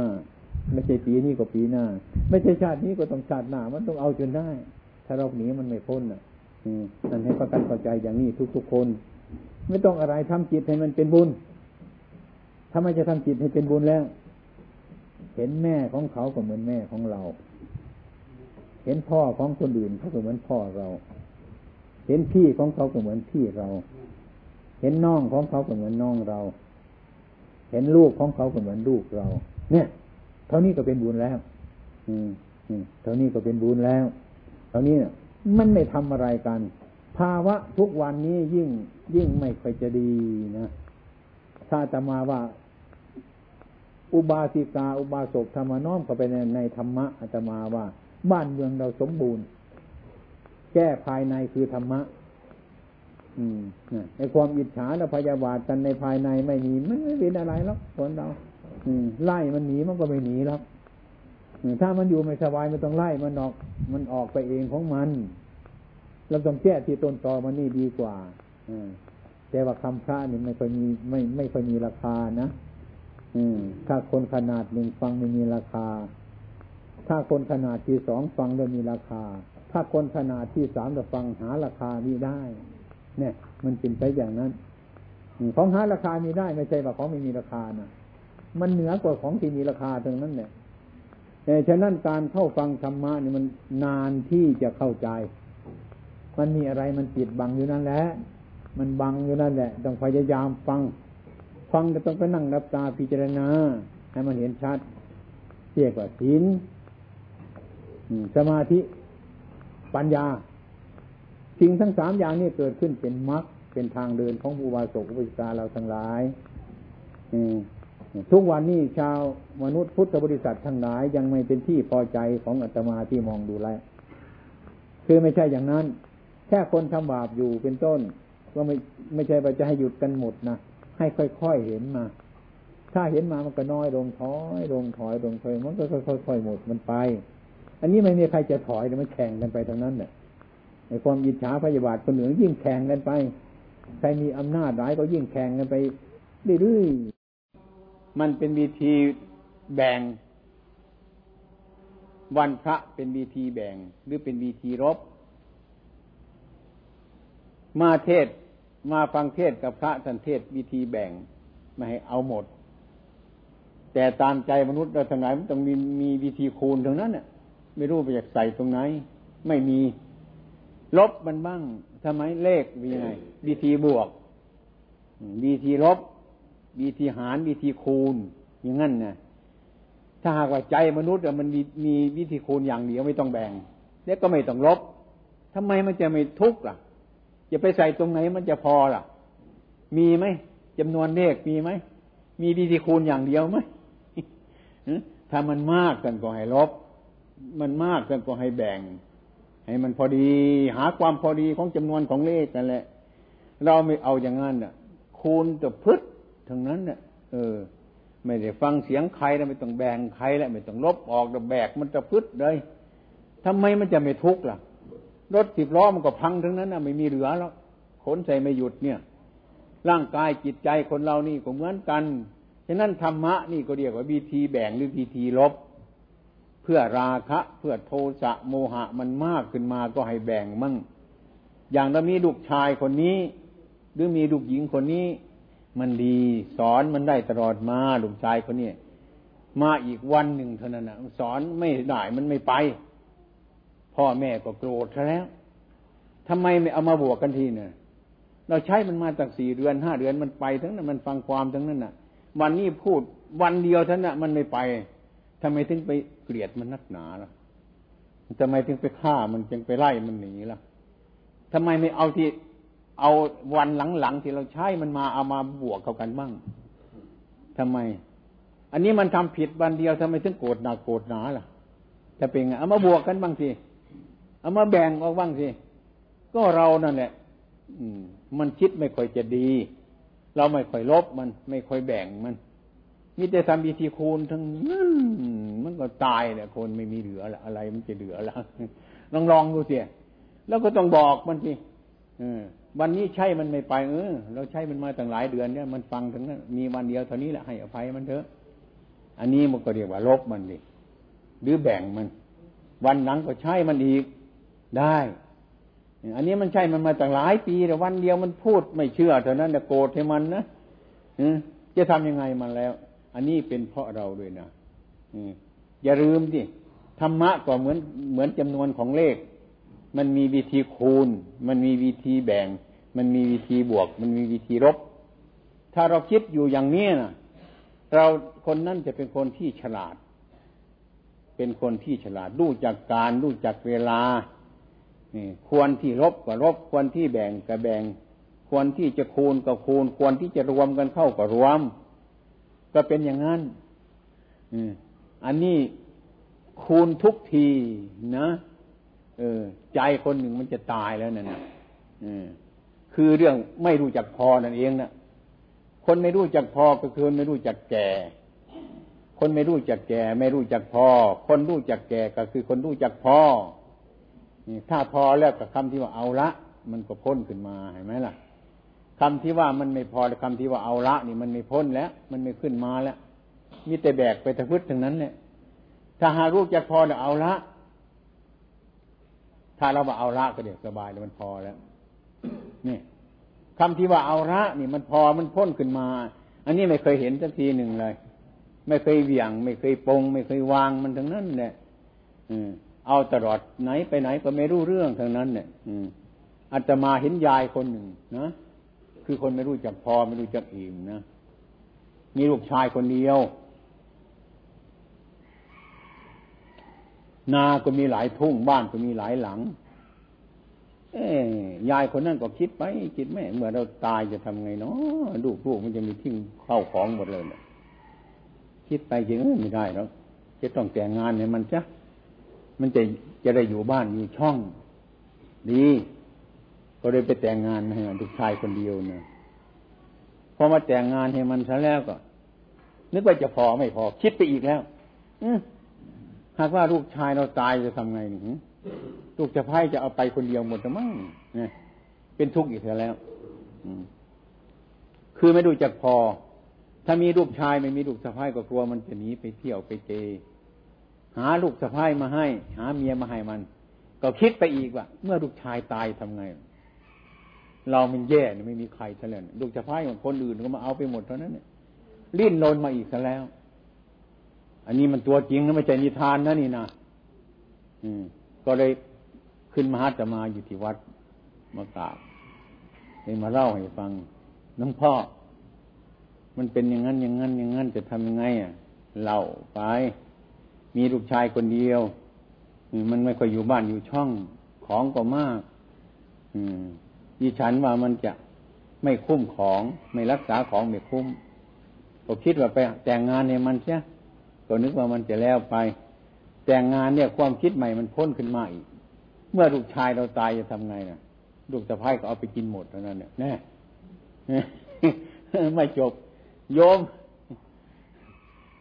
[0.73, 1.85] ไม่ใช่ปีนี้ก็ปีหน้า
[2.29, 4.49] ไม่ใช่ชาตินี้ก็ต้องชาติหน้า มันต้องเอาจนได้
[5.05, 6.21] ถ้าเราหนีมันไม่พ้นอะ
[7.09, 8.87] นั่นให้ประกันเข้าใจอย่างนี้ทุกๆคน
[9.69, 11.29] ไม่ต้องอะไรทำจิตให้มันเป็นบุญ
[12.71, 14.03] ถ้าไม่จะทำจิตให้เป็นบุญแล้ว
[15.35, 17.21] เห็นแม่ของเขาก็เหมือนแม่ของเรา
[18.85, 20.87] เห็นพ่อของคนอื่นเขาก็เหมือนพ่อเรา
[22.07, 23.67] เห็นพี่ของเขาก็เหมือนพี่เรา
[24.81, 26.39] เห็นน้องของเขาก็เหมือนน้องเรา
[27.71, 29.27] เห็นลูกของเขาก็เหมือนลูกเรา
[29.71, 29.85] เนี่ย
[30.47, 31.37] เท่านี้ก็เป็นบุญแล้ว
[32.07, 32.29] อืม
[33.01, 34.03] เท่านี้ก็เป็นบุญแล้ว
[34.69, 34.95] เท่านี้
[35.57, 36.59] มันไม่ทำอะไรกัน
[37.17, 38.69] ภาวะทุกวันนี้ยิ่ง
[39.15, 40.11] ยิ่งไม่ค่อยจะดี
[40.57, 40.69] นะ
[41.69, 42.41] ถ้าจะมาว่า
[44.13, 47.85] อุบาสิกา อุบาสกธรรมน้อมเข้าไปในในธรรมะอาตมาว่า
[48.31, 49.45] บ้านเมืองเราสมบูรณ์
[50.73, 51.99] แก้ภายในคือธรรมะ
[53.37, 53.59] อืม
[54.17, 58.27] ในความอิจฉาและพยาบาทกันในภายในไม่มีมันไม่เป็นอะไรหรอกคนเรา
[59.23, 60.59] ไล่มันหนีมันก็ไม่หนีแล้ว
[61.81, 63.53] ถ้ามันอยู่ไม่สบายไม่ต้องไล่มันออก
[63.93, 65.09] มันออกไปเองของมัน
[66.29, 68.15] เราต้องแก้ที่ต้นตอมันนี่ดีกว่า
[68.69, 68.71] อ
[69.49, 72.49] แต่ว่าคำพระนี่ไม่ค่อยมีไม่ไม่ค่อยมีราคานะ
[73.35, 75.87] อืมถ้าคนขนาดหนึ่งฟังไม่มีราคา
[77.07, 79.23] ถ้าคนขนาดที่สองฟังแล้วมีราคา
[79.71, 82.39] ถ้าคนขนาดที่สามจะฟังหาราคานี้ได้
[83.19, 83.33] เนี่ย
[83.63, 84.51] มันเป็นไปอย่างนั้น
[85.55, 87.89] ของหาราคามีได้ไม่ใช่ว่าของไม่มีราคานะ
[88.59, 90.49] มันเหนือกว่าของที่มีราคาตรงนั้นเนี่ย
[91.45, 93.45] แต่ฉะนั้นการเข้าฟังธรรมะนี่มัน
[93.83, 95.09] นานที่จะเข้าใจ
[96.37, 98.03] มันมีอะไรมันปิดบังอยู่นั่นแหละ
[98.79, 100.81] มันบังอยู่นั่นแหละ ต้องพยายามฟัง
[101.73, 103.47] ฟังก็ต้องไปนั่งรับตาพิจารณา
[104.11, 104.77] ให้มันเห็นชัด
[105.75, 106.43] เรียกว่าศีล
[108.35, 108.79] สมาธิ
[109.95, 110.25] ปัญญา
[111.59, 116.21] สิ่งทั้งสามอย่างนี้เกิดขึ้นเป็นมรรคเป็นทางเดินของผู้วาสกอุปสาเราทั้งหลาย
[118.31, 119.19] ทุกวันนี้ชาว
[119.63, 123.67] มนุษย์พุทธบริษัททั้งหลายยังไม่เป็นที่พอใจของอาตมาที่มองดูแล
[125.05, 125.85] คือไม่ใช่อย่างนั้น
[126.47, 127.99] แค่คนทำบาปอยู่เป็นต้น
[128.53, 128.75] ก็ไม่
[129.15, 130.57] ไม่ใช่ว่าจะให้หยุดกันหมดนะ
[130.97, 131.07] ให้
[131.41, 132.03] ค่อยๆเห็นมา
[132.93, 136.93] ถ้าเห็นมามันก็น้อยลงถอยลงถอยลงถอยมันก็ค่อยๆหมดมันไป
[137.81, 140.09] อันนี้ไม่มีใครจะถอยมันแข่งกันไปทั้งนั้นเนี่ย
[140.87, 143.11] ในความยิจฉาพยาบาทคนเหนือยิ่งแข่งกันไป
[143.99, 145.75] ใครมีอำนาจร้ายก็ยิ่งแข่งกันไป
[146.61, 147.22] เรื่อยๆ
[148.19, 148.93] มันเป็นวิธี
[149.75, 149.99] แบ่ง
[152.37, 154.97] วันพระเป็นวิธีแบ่ง หรือเป็นวิธีรบ
[157.81, 158.27] มาเทศ
[158.91, 161.11] มาฟังเทศกับพระท่านเทศวิธีแบ่ง
[161.75, 162.45] ไม่ให้เอาหมด
[163.93, 167.25] แต่ตามใจมนุษย์เราทั้งหลายมันต้องมีมีวิธีคูณตรงนั้นเนี่ย
[167.77, 168.79] ไม่รู้ไปอยากใส่ตรงไหน
[169.47, 169.79] ไม่มี
[170.97, 171.61] ลบมันบ้าง
[172.03, 173.07] ทำไมเลขมีไง
[173.47, 174.07] วิธีบวก
[175.45, 175.97] วิธีลบ
[176.81, 178.15] วิธีหารวิธีคูณ
[178.63, 179.15] อย่างนั้นนะ
[180.21, 183.51] ถ้าหากว่าใจมนุษย์มันมีมีวิธีคูณอย่างเดียวไม่ต้องแบ่ง
[184.05, 184.79] แล้วก็ไม่ต้องลบ
[185.53, 186.75] ทำไมมันจะไม่ทุกข์ล่ะ
[187.51, 189.01] จะไปใส่ตรงไหนมันจะพอล่ะ
[189.97, 190.25] มีไหม
[190.79, 191.69] จำนวนเลขมีไหม
[192.41, 193.57] มีวิธีคูณอย่างเดียวไหม
[195.29, 196.69] ถ้ามันมากกันก็ให้ลบ
[197.59, 198.79] มันมากกันก็ให้แบ่ง
[199.65, 200.31] ให้มันพอดี
[200.77, 202.83] หาความพอดีของจำนวนของเลขนั่นแหละ
[203.65, 204.73] เราไม่เอาอย่างนั้นน่ะ
[205.19, 205.99] คูณแต่พึด
[206.47, 206.99] ทั้งนั้นเนี่ย
[207.31, 207.55] เออ
[208.25, 212.55] ไม่ได้ฟังเสียงใครแล้วไม่ต้องแบ่งใครแล้วไม่ต้องลบออกแต่แบกมันจะพึดเลย
[213.45, 214.57] ทำไมมันจะไม่ทุกข์ล่ะ
[215.35, 217.51] รถสิบล้อมันก็พังทั้งนั้นนะไม่มีเหลือแล้ว
[218.03, 218.99] ขนใส่ไม่หยุดเนี่ย
[219.89, 222.03] ร่างกายจิตใจคนเรานี่ก็เหมือนกัน
[222.67, 225.53] ฉะนั้นธรรมะนี่ก็เรียกว่าวิธีแบ่งหรือวิธีลบ
[226.63, 227.91] เพื่อราคะเพื่อโท
[228.21, 230.75] สะโมหะมันมากขึ้นมาก็ให้แบ่งมั่ง
[231.73, 233.17] อย่างเรามีลูกชายคนนี้
[233.93, 235.05] หรือมีลูกหญิงคนนี้
[235.79, 236.19] มันดี
[236.57, 238.69] สอนมันได้ตลอดมาลูกชายคนนี้
[239.61, 242.53] มาอีกวันหนึ่งเท่านั้นนะสอนไม่ได้มันไม่ไป
[243.95, 245.25] พ่อแม่ก็โกรธแล้ว
[246.29, 247.71] ทำไมไม่เอามาบวกกันทีเนี่ย
[248.49, 251.93] เราใช้มันมาตั้งสี่เดือนห้าเดือนมันไปทั้งนั้นมันฟังความทั้งนั้นน่ะ
[252.41, 253.01] วันนี้พูด
[253.41, 254.57] วันเดียวเท่านั้นมันไม่ไป
[255.41, 255.91] ทำไมถึงไป
[256.23, 257.29] เกลียดมันนักหนาล่ะ
[258.39, 260.59] ทำไมถึงไปฆ่ามันจึงไปไล่มันหนีล่ะ
[261.53, 262.27] ทำไมไม่เอาที่
[262.99, 263.11] เอา
[263.55, 263.69] วัน
[263.99, 266.31] หลังๆที่เราใช้มันมาเอามาบวกเข้ากันบ้าง
[267.57, 267.77] ทำไม
[268.73, 271.45] อันนี้มันทำผิดวันเดียวทำไมถึงโกรธหนักโกรธหนาล่ะ
[272.19, 273.49] จะเป็นไงเอามาบวกกันบ้างสิ
[274.41, 275.47] เอามาแบ่งออกบ้างสิ
[276.33, 277.11] ก็เรานั่นแหละ
[277.79, 278.01] อืม
[278.39, 279.49] มันคิดไม่ค่อยจะดี
[280.35, 282.35] เราไม่ค่อยลบมัน ไม่ค่อยแบ่งมัน
[283.17, 284.89] มีแต่ทำบีทีคูณทั้งนั้น
[285.63, 288.35] มันก็ตายเนี่ยคนไม่มีเหลือละอะไรมันจะเหลือละ
[289.13, 289.75] ลองลองดูสิ
[290.47, 291.53] แล้วก็ต้องบอกมันสิ
[292.79, 298.23] วันนี้ใช่มันไม่ไปเออเราใช้มันมาตั้งหลายเดือนเนี่ยมันฟังถึงนั้นมีวันเดียวเท่านี้แหละให้อภัยมันเถอะ
[299.19, 300.57] อันนี้มันก็เรียกว่าลบมันดิ
[301.41, 302.07] หรือแบ่งมัน
[302.85, 304.03] วันหลังก็ใช้มันอีก
[304.77, 304.97] ได้
[306.15, 310.43] อันนี้มันใช่มันมาตั้งหลายปีแต่วันเดียวมันพูดไม่เชื่อเท่านั้นแต่โกรธให้มันนะ
[311.75, 312.71] จะทำยังไงมันแล้ว
[313.15, 314.47] อันนี้เป็นเพราะเราด้วยนะ
[315.83, 316.41] อย่าลืมดิ
[316.99, 317.77] ธรรมะก็เหมือน
[318.11, 319.15] เหมือนจำนวนของเลข
[319.97, 321.07] มันมีวิธีคูณ
[321.47, 322.47] มันมีวิธีแบ่ง
[322.97, 324.77] มันมีวิธีบวก มันมีวิธีลบ
[325.73, 327.11] ถ้าเราคิดอยู่อย่างนี้นะ
[327.93, 328.05] เรา
[328.45, 329.95] คนนั้นจะเป็นคนที่ฉลาด
[331.37, 334.01] เป็นคนที่ฉลาดรู้จักการรู้จักเวลา
[335.15, 337.81] นี่ควรที่ลบก็ลบ ควรที่แบ่งก็แบ่ง
[338.49, 341.61] ควรที่จะคูณก็คูณ ควรที่จะรวมกันเข้าก็รวม
[342.73, 343.41] ก็เป็นอย่างนั้น
[345.25, 345.57] อันนี้
[346.63, 347.47] คูณทุกที
[348.17, 348.27] นะ
[349.19, 349.41] เออ
[349.75, 351.41] ใจคนหนึ่งมันจะตายแล้วนั่นนะ
[352.93, 354.91] คือเรื่องไม่รู้จักพอนั่นเองนะ
[355.85, 357.87] คนไม่รู้จักพอก็คือไม่รู้จักแก่
[359.19, 360.87] คนไม่รู้จักแก่ ไม่รู้จักพอ
[361.27, 363.19] คนรู้จักแก่ก็คือคนรู้จักพอ
[364.69, 366.29] ถ้าพอแล้วกับคำที่ว่าเอาละ
[366.71, 368.13] มันก็พ้นขึ้นมาเห็นไหมล่ะ
[368.99, 372.97] คำที่ว่ามันไม่พอคำที่ว่าเอาละ นี่มันไม่พ้นแล้ว มันไม่ขึ้นมาแล้ว
[373.67, 375.13] มีแต่แบกไปตะพื้นทั้งนั้นเนี่ย
[375.99, 377.33] ถ้าหารู้จักพอแล้วเอาละ
[379.65, 381.57] ถ้าเราว่าเอาละก็เดี๋ยวสบายแล้วมันพอแล้ว
[382.67, 382.79] นี่
[383.59, 385.87] คำที่ว่าเอาละนี่มันพอมันพ้นขึ้นมา
[386.45, 387.93] อันนี้ไม่เคยเห็นสักทีหนึ่งเลย
[388.67, 391.53] ไม่เคยเหวี่ยง ไม่เคยปง ไม่เคยวางมันทั้งนั้นเนี่ย
[392.87, 395.47] เอาตลอดไหนไปไหนก็ไม่รู้เรื่องทั้งนั้นเนี่ย
[396.51, 397.85] อาจจะมาเห็นยายคนหนึ่ง
[398.17, 398.27] นะ
[399.05, 400.99] คือคนไม่รู้จักพอไม่รู้จักอิ่มนะ
[402.17, 403.17] มีลูกชายคนเดียว
[407.33, 409.39] นาก็มีหลายทุ่งบ้านก็มีหลายหลัง
[410.93, 411.07] เอ้
[411.69, 412.63] ยายคนนั้นก็คิดไป
[412.95, 414.73] คิดแม่เมื่อเราตายจะทำไงเนาะ
[415.23, 417.41] ลูกลูกมันจะมีทิ้งเข้าของหมดเลยเนี่ย
[418.67, 419.87] คิดไปคิดไม่ได้แล้ว
[420.41, 421.59] จะต้องแต่งงานเนี่ยมันจะ
[422.59, 422.81] มันจะ
[423.23, 424.37] จะได้อยู่บ้านอยู่ช่อง
[425.51, 425.65] ดี
[426.81, 429.03] ก็เลยไปแต่งงานให้ลูกชายคนเดียวเนี่ย
[430.35, 431.95] พอมาแต่งงานให้มันซะแล้วก็
[432.93, 434.61] นึกว่าจะพอไม่พอ คิดไปอีกแล้ว
[435.23, 435.29] อื
[436.39, 438.37] หากว่าลูกชายเราตายจะทำไงนี่
[439.17, 440.89] ลูกจะพ่ายจะเอาไปคนเดียวหมดหรือมั้ง
[441.35, 441.49] เนี่ย
[442.15, 442.93] เป็นทุกข์อีกแล้ว
[445.17, 445.95] คือไม่ดูจักพอ
[446.85, 449.91] ถ้ามีลูกชายไม่มีลูกสะพ้ายก็กลัวมันจะหนีไปเที่ยวไปเจ
[451.17, 452.25] หาลูกสะพ้ายมาให้
[452.57, 453.39] หาเมียมาให้มัน
[454.01, 456.23] ก็คิดไปอีกว่า เมื่อลูกชายตายทำไง
[457.71, 461.45] เรามันแย่ไม่มีใครเฉลยลูกสะพ้ายของคนอื่นก็มาเอาไปหมดเท่านั้นเนี่ย
[462.19, 463.23] ลิ้นลนมาอีกซะแล้ว
[464.65, 466.65] อันนี้มันตัวจริงนะไม่ใช่นิทานนะนี่นะ
[467.83, 468.01] อืม
[468.45, 468.71] ก็เลย
[469.53, 470.75] ขึ้นมหาจะมาอยู่ที่วัด
[471.55, 471.97] มากราบ
[473.03, 473.91] เลยมาเล่าให้ฟัง
[474.59, 474.93] น้องพ่อ
[476.37, 478.51] มันเป็นอย่างนั้นอย่างนั้นอย่างนั้นจะทำยังไงอะ
[479.03, 479.19] เล่า
[479.53, 479.59] ไป
[480.75, 481.81] มีลูกชายคนเดียว
[482.91, 484.09] มันไม่ค่อยอยู่บ้านอยู่ช่อง
[484.65, 485.39] ของก็มาก
[486.33, 486.63] อืม
[487.21, 488.11] ดิฉันว่ามันจะ
[488.83, 489.61] ไม่คุ้มของ
[489.93, 491.05] ไม่รักษาของไม่คุ้ม
[492.05, 493.77] ก็คิดว่าไปแต่งงานเนี่ยมันเสีย
[494.53, 495.55] ก็นึกว่ามันจะแล้วไป
[496.45, 498.65] แต่งงานเนี่ยความคิดใหม่มันพ้นขึ้นมาอีก
[499.33, 500.99] เมื่อลูกชายเราตายจะทำไงนะ
[501.51, 503.31] ลูกสะพ้ายก็เอาไปกินหมดเท่านั้นเนี่ยแน่
[505.55, 505.91] ไม่จบ
[506.53, 506.79] โยม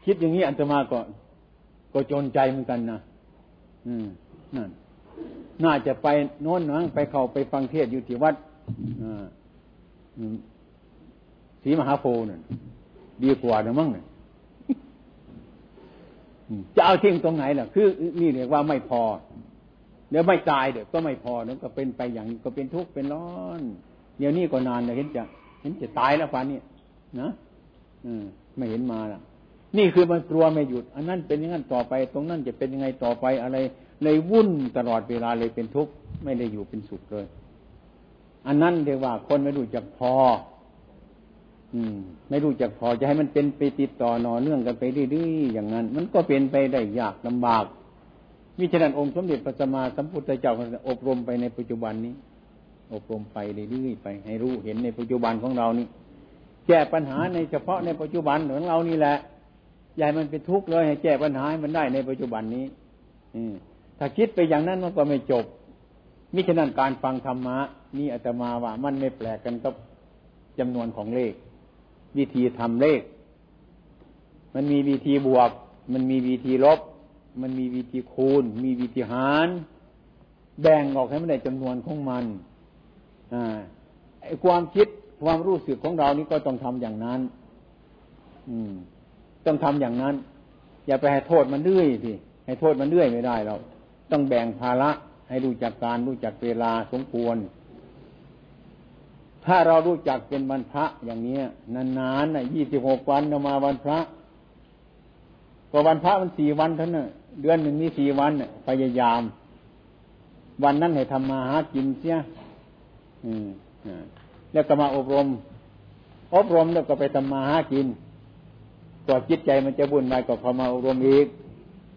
[0.05, 0.99] คิดอย่างนี้อันตมาก็
[1.93, 2.99] ก็จนใจเหมือนกันนะ
[3.87, 4.07] อืม
[4.57, 4.71] นั่น
[5.65, 6.09] น่าจะไป
[6.43, 8.35] โน้นนะไปเข้าไปฟังเทศอยู่ที่วัด
[11.63, 12.41] ศรีมหาโพนั่น
[13.23, 14.05] ดีกว่านะมั้งเนี่ย
[16.77, 17.87] จะเอาทิ้งตรงไหนล่ะ คือ
[18.21, 19.03] นี่เรียกว่าไม่พอ
[20.11, 23.29] เดี๋ยวไม่ตายเดี๋ยวก็ไม่พอเดี๋ยวก็เป็นไปอย่างก็เป็นทุกข์เป็นร้อ
[23.61, 23.63] น
[24.19, 25.23] เดี๋ยวนี้ก็นานเลยเห็นจะ
[25.63, 26.59] เห็นจะตายแล้วฟ้านี่
[27.21, 27.31] นะ
[28.05, 28.25] อืม
[28.57, 29.21] ไม่เห็นมาล่ะ
[29.77, 33.57] นี่คือมันกลัวไม่หยุด อันนั้นเป็นอย่างนั้นต่อไป ตรงนั้นจะเป็นยังไงต่อไปอะไร
[34.03, 35.93] เลยวุ่นตลอดเวลาเลยเป็นทุกข์
[36.25, 37.27] ไม่ได้อยู่เป็นสุขเลย
[38.47, 40.13] อันนั้นเรียกว่าคนไม่รู้จักพอ
[41.75, 41.97] อืม
[42.29, 47.65] ไม่รู้จักพอจะให้มันเป็นไปติดต่อนอเนื่องกันไปเรื่อยๆอย่างนั้น มันก็เป็นไปได้ยากลำบาก
[48.59, 50.53] วิจารณ์องค์สมเด็จพระสัมมาสัมพุทธเจ้า
[50.89, 52.15] อบรมไปในปัจจุบันนี้
[52.93, 55.87] อบรมไปเรื่อยๆไป ให้รู้เห็นในปัจจุบันของเรานี่
[56.67, 59.17] แก้ปัญหาในเฉพาะในปัจจุบันของเรานี่แหละ
[59.99, 62.65] อย่ามันเป็นทุกข์เลยให้แก้ปัญหาให้มันได้ในปัจจุบันนี้
[63.35, 63.55] อืม
[63.99, 65.45] ถ้าคิดไปอย่างนั้นมันก็ไม่จบ
[66.35, 67.59] มิฉะนั้นการฟังธรรมะ
[67.99, 69.75] นี่อาตมาว่ามันไม่แปลกกันกับ
[70.59, 71.33] จำนวนของเลข
[72.19, 73.03] วิธีทำเลข
[74.55, 75.51] มันมีวิธีบวก
[75.93, 76.81] มันมีวิธีลบ
[77.41, 79.49] มันมีวิธีคูณ มีวิธีหาร
[80.63, 82.25] แบ่งออกให้มันได้จำนวนของมัน
[83.33, 83.35] อ
[84.23, 84.87] ไอ้ความคิด
[85.23, 87.21] ความรู้สึกของเรานี่ก็ต้องทำอย่างนั้น
[88.51, 88.73] อืม
[89.47, 90.15] ต้องทำอย่างนั้น
[90.87, 92.13] อย่าไปให้โทษมันเรื่อยสิ
[92.47, 93.57] ให้โทษมันเรื่อยไม่ได้เรา
[94.13, 94.91] ต้องแบ่งภาระ
[95.29, 97.37] ให้รู้จักการรู้จักเวลาสมควร
[99.45, 101.39] ถ้าเรารู้จักเป็นวันพระอย่างนี้
[101.75, 103.99] นานๆน่ะยี่สิบหกวันมาวันพระ
[105.71, 107.07] ก็วันพระมันสี่วันเท่านั้น
[107.41, 108.33] เดือนหนึ่งมีสี่วัน
[108.67, 109.23] พยายาม
[110.65, 112.17] วันนั้นให้ทำมาหากินเสีย
[113.25, 113.47] อืม
[114.53, 115.27] แล้วก็มาอบรม
[116.35, 117.87] อบรมแล้วก็ไปทำมาหากิน
[119.07, 121.27] ก็จิตใจมันจะบุญไปก็พอมาอบรมอีก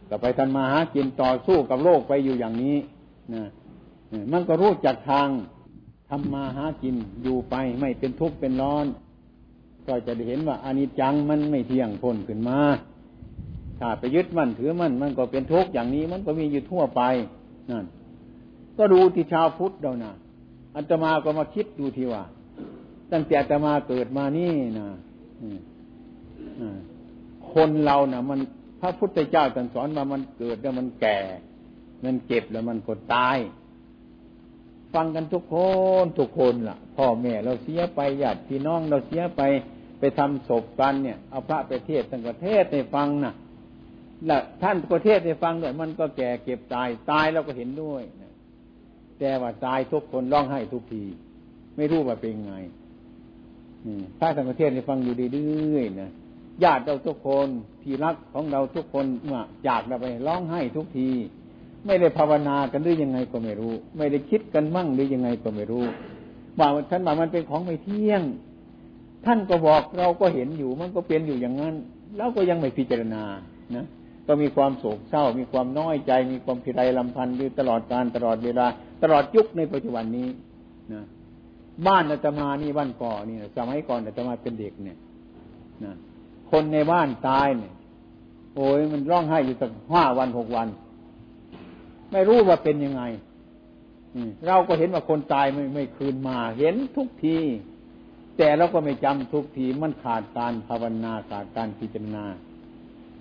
[0.10, 2.78] ก็ไปทำมาหากินต่อสู้กับโลกไปอยู่อย่างนี้
[3.34, 3.44] นะ
[4.32, 5.28] มันก็รู้จักทาง
[6.10, 8.86] ทำมาหากินอยู่ไปไม่เป็นทุกข์เป็นร้อน
[9.88, 12.60] ก็จะได้เห็นว่าอานิจจังมันไม่เที่ยงพ้นขึ้นมา
[13.80, 17.02] ถ้าไปยึดมั่นถือมั่นมันก็เป็นทุกข์อย่างนี้มันก็มีอยู่ทั่วไป
[17.72, 17.86] นั่น
[18.78, 20.14] ก็ดูที่ชาวพุทธเรานะ
[20.76, 22.24] อัตมาก็มาคิดดูทีว่า
[23.12, 24.88] ตั้งแต่อัตมาเกิดมานี่นะ
[27.54, 28.40] คนเรานะ่ะ มัน
[28.82, 31.18] พระพุทธเจ้าตรัสสอนมามันเกิดแล้วมันแก่
[32.04, 33.38] มันเจ็บแล้วมันก็ตาย
[34.96, 35.56] ฟังกันทุกค
[36.04, 39.42] นทุกคนล่ะ พ่อแม่เราเสียไปญาติพี่น้องเราเสียไป
[40.00, 43.34] ไปทำศพกันเนี่ยเอาพระไปเทศทั้งประเทศในฟังนะ
[44.26, 48.34] แล้วท่านประเทศในฟังด้วยมันก็แก่เก็บตายตายเราก็เห็นด้วยนะ
[49.20, 51.04] แต่ว่าตายทุกคนร้องไห้ทุกที
[51.76, 52.56] ไม่รู้ว่าเป็นไง
[54.20, 56.12] พระทั้งประเทศในฟังอยู่ดีๆนะ
[56.64, 57.48] ญาติเราทุกคน
[57.82, 61.10] ที่รักของเราทุกคนเมื่อจากเราไปร้องไห้ทุกที
[61.86, 65.86] ไม่ได้ภาวนากันหรือยังไงก็ไม่รู้ ไม่ได้คิดกันมั่งหรือยังไงก็ไม่รู้
[66.60, 68.22] ว่าท่านบอกมันเป็นของไม่เที่ยง
[69.26, 71.76] ท่านก็บอกเราก็เห็นอยู่มันก็เป็นอยู่อย่างนั้น
[72.18, 73.24] เราก็ยังไม่พิจารณา
[73.76, 73.86] นะ
[74.28, 78.66] ก็มีความโศกเศร้า มีความน้อยใจ มีความพิไรลำพันธ์อยู่ตลอดการตลอดเวลา
[79.04, 80.28] ตลอดยุคในปัจจุบันนี้
[80.94, 81.04] นะ
[81.88, 84.98] บ้านอาตมานี่บ้านก่อนี่สมัยก่อนอาตมาเป็นเด็กเนี่ย
[85.84, 85.94] นะ
[86.52, 87.74] คนในบ้านตายเนี่ย
[88.56, 90.68] โอ้ยมันร้องไห้อยู่ตั้งห้าวันหกวัน
[92.16, 93.04] ไม่รู้ว่าเป็นยังไง
[94.48, 97.38] เราก็เห็นว่าคนตายไม่ไม่คืนมา เห็นทุกที
[98.38, 102.26] แต่เราก็ไม่จำทุกทีมันขาดการภาวนาขาดการพิจารณา